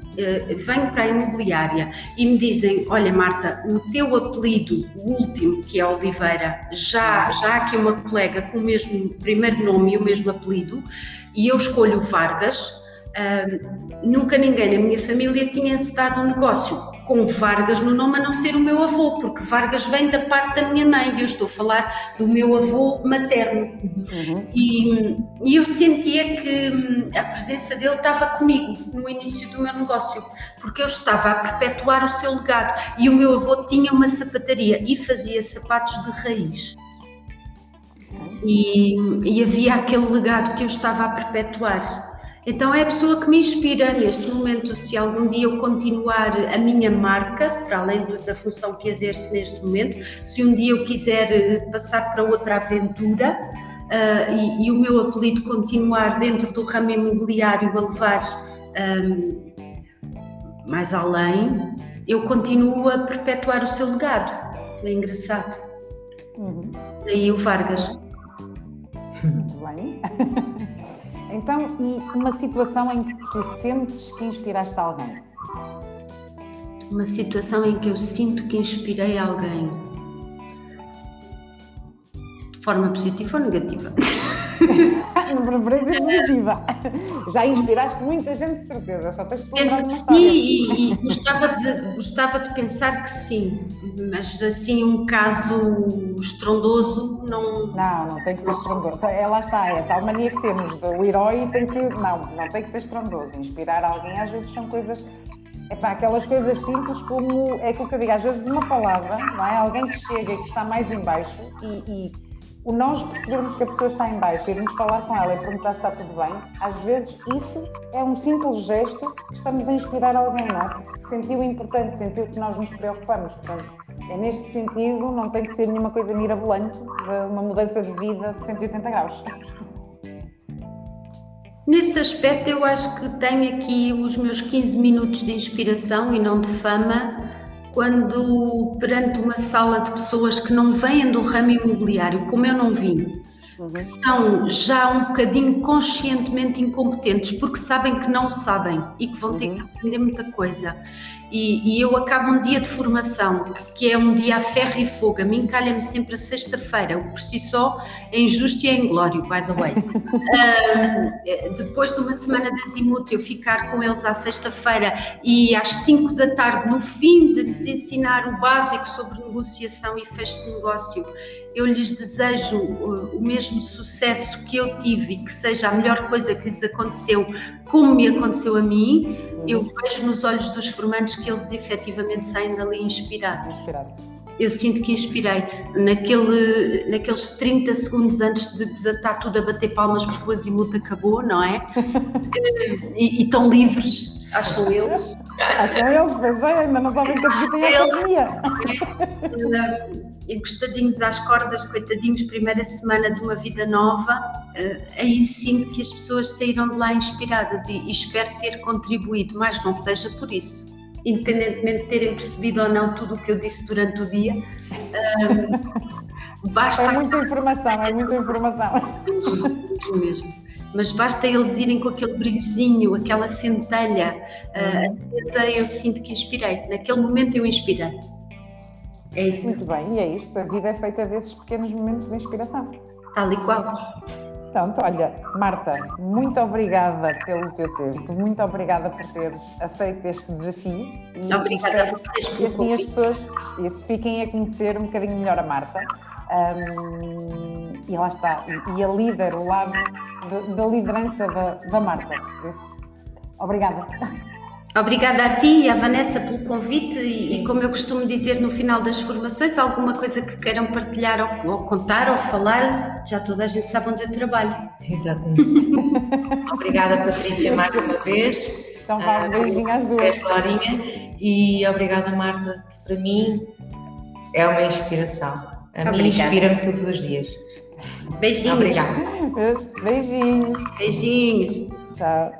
[0.56, 5.80] venho para a imobiliária e me dizem: Olha, Marta, o teu apelido, o último, que
[5.80, 10.04] é Oliveira, já, já há aqui uma colega com o mesmo primeiro nome e o
[10.04, 10.82] mesmo apelido,
[11.34, 12.76] e eu escolho Vargas.
[13.08, 16.76] Uh, nunca ninguém na minha família tinha encetado um negócio
[17.08, 20.60] com Vargas no nome a não ser o meu avô, porque Vargas vem da parte
[20.60, 23.78] da minha mãe e eu estou a falar do meu avô materno.
[23.82, 24.46] Uhum.
[24.54, 29.72] E, e, eu sentia que hum, a presença dele estava comigo no início do meu
[29.72, 30.22] negócio,
[30.60, 32.78] porque eu estava a perpetuar o seu legado.
[32.98, 36.76] E o meu avô tinha uma sapataria e fazia sapatos de raiz.
[38.44, 38.94] E,
[39.24, 42.07] e havia aquele legado que eu estava a perpetuar.
[42.48, 44.74] Então é a pessoa que me inspira neste momento.
[44.74, 49.60] Se algum dia eu continuar a minha marca, para além da função que exerce neste
[49.60, 54.80] momento, se um dia eu quiser eh, passar para outra aventura uh, e, e, o
[54.80, 58.48] meu apelido continuar dentro do ramo imobiliário a levar
[59.04, 59.52] um,
[60.66, 61.74] mais além,
[62.06, 64.32] eu continuo a perpetuar o seu legado.
[64.82, 65.60] É engraçado.
[66.38, 66.70] Uhum.
[67.04, 67.90] Daí o Vargas.
[69.22, 70.00] Muito bem.
[71.48, 75.22] Então, e uma situação em que tu sentes que inspiraste alguém?
[76.90, 79.70] Uma situação em que eu sinto que inspirei alguém.
[82.52, 83.94] De forma positiva ou negativa?
[85.32, 86.64] uma preferência positiva.
[87.32, 91.48] Já inspiraste muita gente, de certeza, só tens de Penso que sim, e, e gostava,
[91.48, 93.60] de, gostava de pensar que sim,
[94.10, 97.68] mas assim um caso estrondoso não.
[97.68, 99.04] Não, não tem que ser estrondoso.
[99.04, 101.78] É, lá está, é a tal mania que temos do herói tem que.
[101.78, 103.38] Não, não tem que ser estrondoso.
[103.38, 105.04] Inspirar alguém às vezes são coisas
[105.70, 109.46] Epá, aquelas coisas simples como é aquilo que eu digo, às vezes uma palavra, não
[109.46, 109.56] é?
[109.56, 112.12] Alguém que chega e que está mais em baixo e, e
[112.68, 115.72] o nós percebermos que a pessoa está em baixo irmos falar com ela e perguntar
[115.72, 117.64] se está tudo bem, às vezes isso
[117.94, 120.68] é um simples gesto que estamos a inspirar alguém, não é?
[120.68, 123.32] Porque se sentiu importante, sentiu que nós nos preocupamos.
[123.36, 123.74] Portanto,
[124.10, 126.78] é neste sentido, não tem que ser nenhuma coisa mirabolante
[127.30, 129.24] uma mudança de vida de 180 graus.
[131.66, 136.40] Nesse aspecto, eu acho que tenho aqui os meus 15 minutos de inspiração e não
[136.40, 137.16] de fama,
[137.72, 142.72] quando perante uma sala de pessoas que não vêm do ramo imobiliário, como eu não
[142.72, 143.22] vim,
[143.58, 143.72] uhum.
[143.72, 149.36] que são já um bocadinho conscientemente incompetentes, porque sabem que não sabem e que vão
[149.36, 149.68] ter que uhum.
[149.74, 150.76] aprender muita coisa.
[151.30, 154.86] E, e, eu acabo um dia de formação, que é um dia a ferro e
[154.86, 155.20] fogo.
[155.20, 159.22] A mim calha-me sempre a sexta-feira, o por si só é injusto e é inglório,
[159.22, 159.74] by the way.
[159.76, 165.68] um, depois de uma semana de azimuth, eu ficar com eles à sexta-feira e às
[165.68, 170.50] cinco da tarde, no fim de lhes ensinar o básico sobre negociação e fecho de
[170.52, 171.04] negócio,
[171.54, 176.08] eu lhes desejo uh, o mesmo sucesso que eu tive e que seja a melhor
[176.08, 177.26] coisa que lhes aconteceu,
[177.70, 179.16] como me aconteceu a mim,
[179.48, 183.56] eu vejo nos olhos dos formandos que eles efetivamente saem dali inspirados.
[183.56, 183.98] inspirados.
[184.38, 185.42] Eu sinto que inspirei
[185.74, 191.22] naquele, naqueles 30 segundos antes de desatar tudo a bater palmas porque o azimuth acabou,
[191.22, 191.60] não é?
[192.94, 195.14] e, e estão livres, acham eles.
[195.38, 198.42] Acham eles, pois é, ainda não sabem que a vida pandemia
[200.28, 205.92] encostadinhos às cordas, coitadinhos, primeira semana de uma vida nova, uh, aí sinto que as
[205.92, 210.66] pessoas saíram de lá inspiradas e, e, espero ter contribuído, mas não seja por isso.
[211.04, 216.50] Independentemente de terem percebido ou não tudo o que eu disse durante o dia, uh,
[216.50, 216.82] basta.
[216.82, 219.02] É muita informação, é muita informação.
[219.94, 224.16] mesmo mas basta eles irem com aquele brilhozinho, aquela centelha
[224.48, 226.66] uh, acesa, eu sinto que inspirei.
[226.68, 227.98] Naquele momento eu inspirei.
[229.14, 229.48] É isso.
[229.48, 230.38] Muito bem, e é isto.
[230.38, 232.70] A vida é feita desses pequenos momentos de inspiração.
[233.14, 233.64] Tal e qual.
[234.52, 240.90] Portanto, olha, Marta, muito obrigada pelo teu tempo, muito obrigada por teres aceito este desafio.
[241.14, 243.26] E obrigada a vocês pelo E assim as pessoas
[243.58, 245.80] e se fiquem a conhecer um bocadinho melhor a Marta.
[246.30, 249.72] Um, e lá está, e, e, a líder, o lado
[250.54, 252.14] da liderança da, da Marta.
[252.40, 252.94] Por isso,
[253.38, 253.86] obrigada.
[254.76, 258.50] Obrigada a ti e à Vanessa pelo convite e, e, como eu costumo dizer no
[258.50, 263.44] final das formações, alguma coisa que queiram partilhar ou, ou contar ou falar, já toda
[263.44, 264.68] a gente sabe onde eu trabalho.
[264.80, 265.42] Exatamente.
[266.52, 268.52] obrigada Patrícia mais uma vez.
[268.84, 270.02] Então vá, um beijinho às duas.
[270.02, 273.46] Esta horinha e obrigada Marta, que para mim
[274.34, 275.57] é uma inspiração.
[275.78, 277.28] A mim inspira-me todos os dias.
[278.20, 278.56] Beijinhos.
[278.56, 278.96] Obrigada.
[279.82, 280.58] Beijinhos.
[280.78, 281.68] Beijinhos.
[281.94, 282.32] Tchau.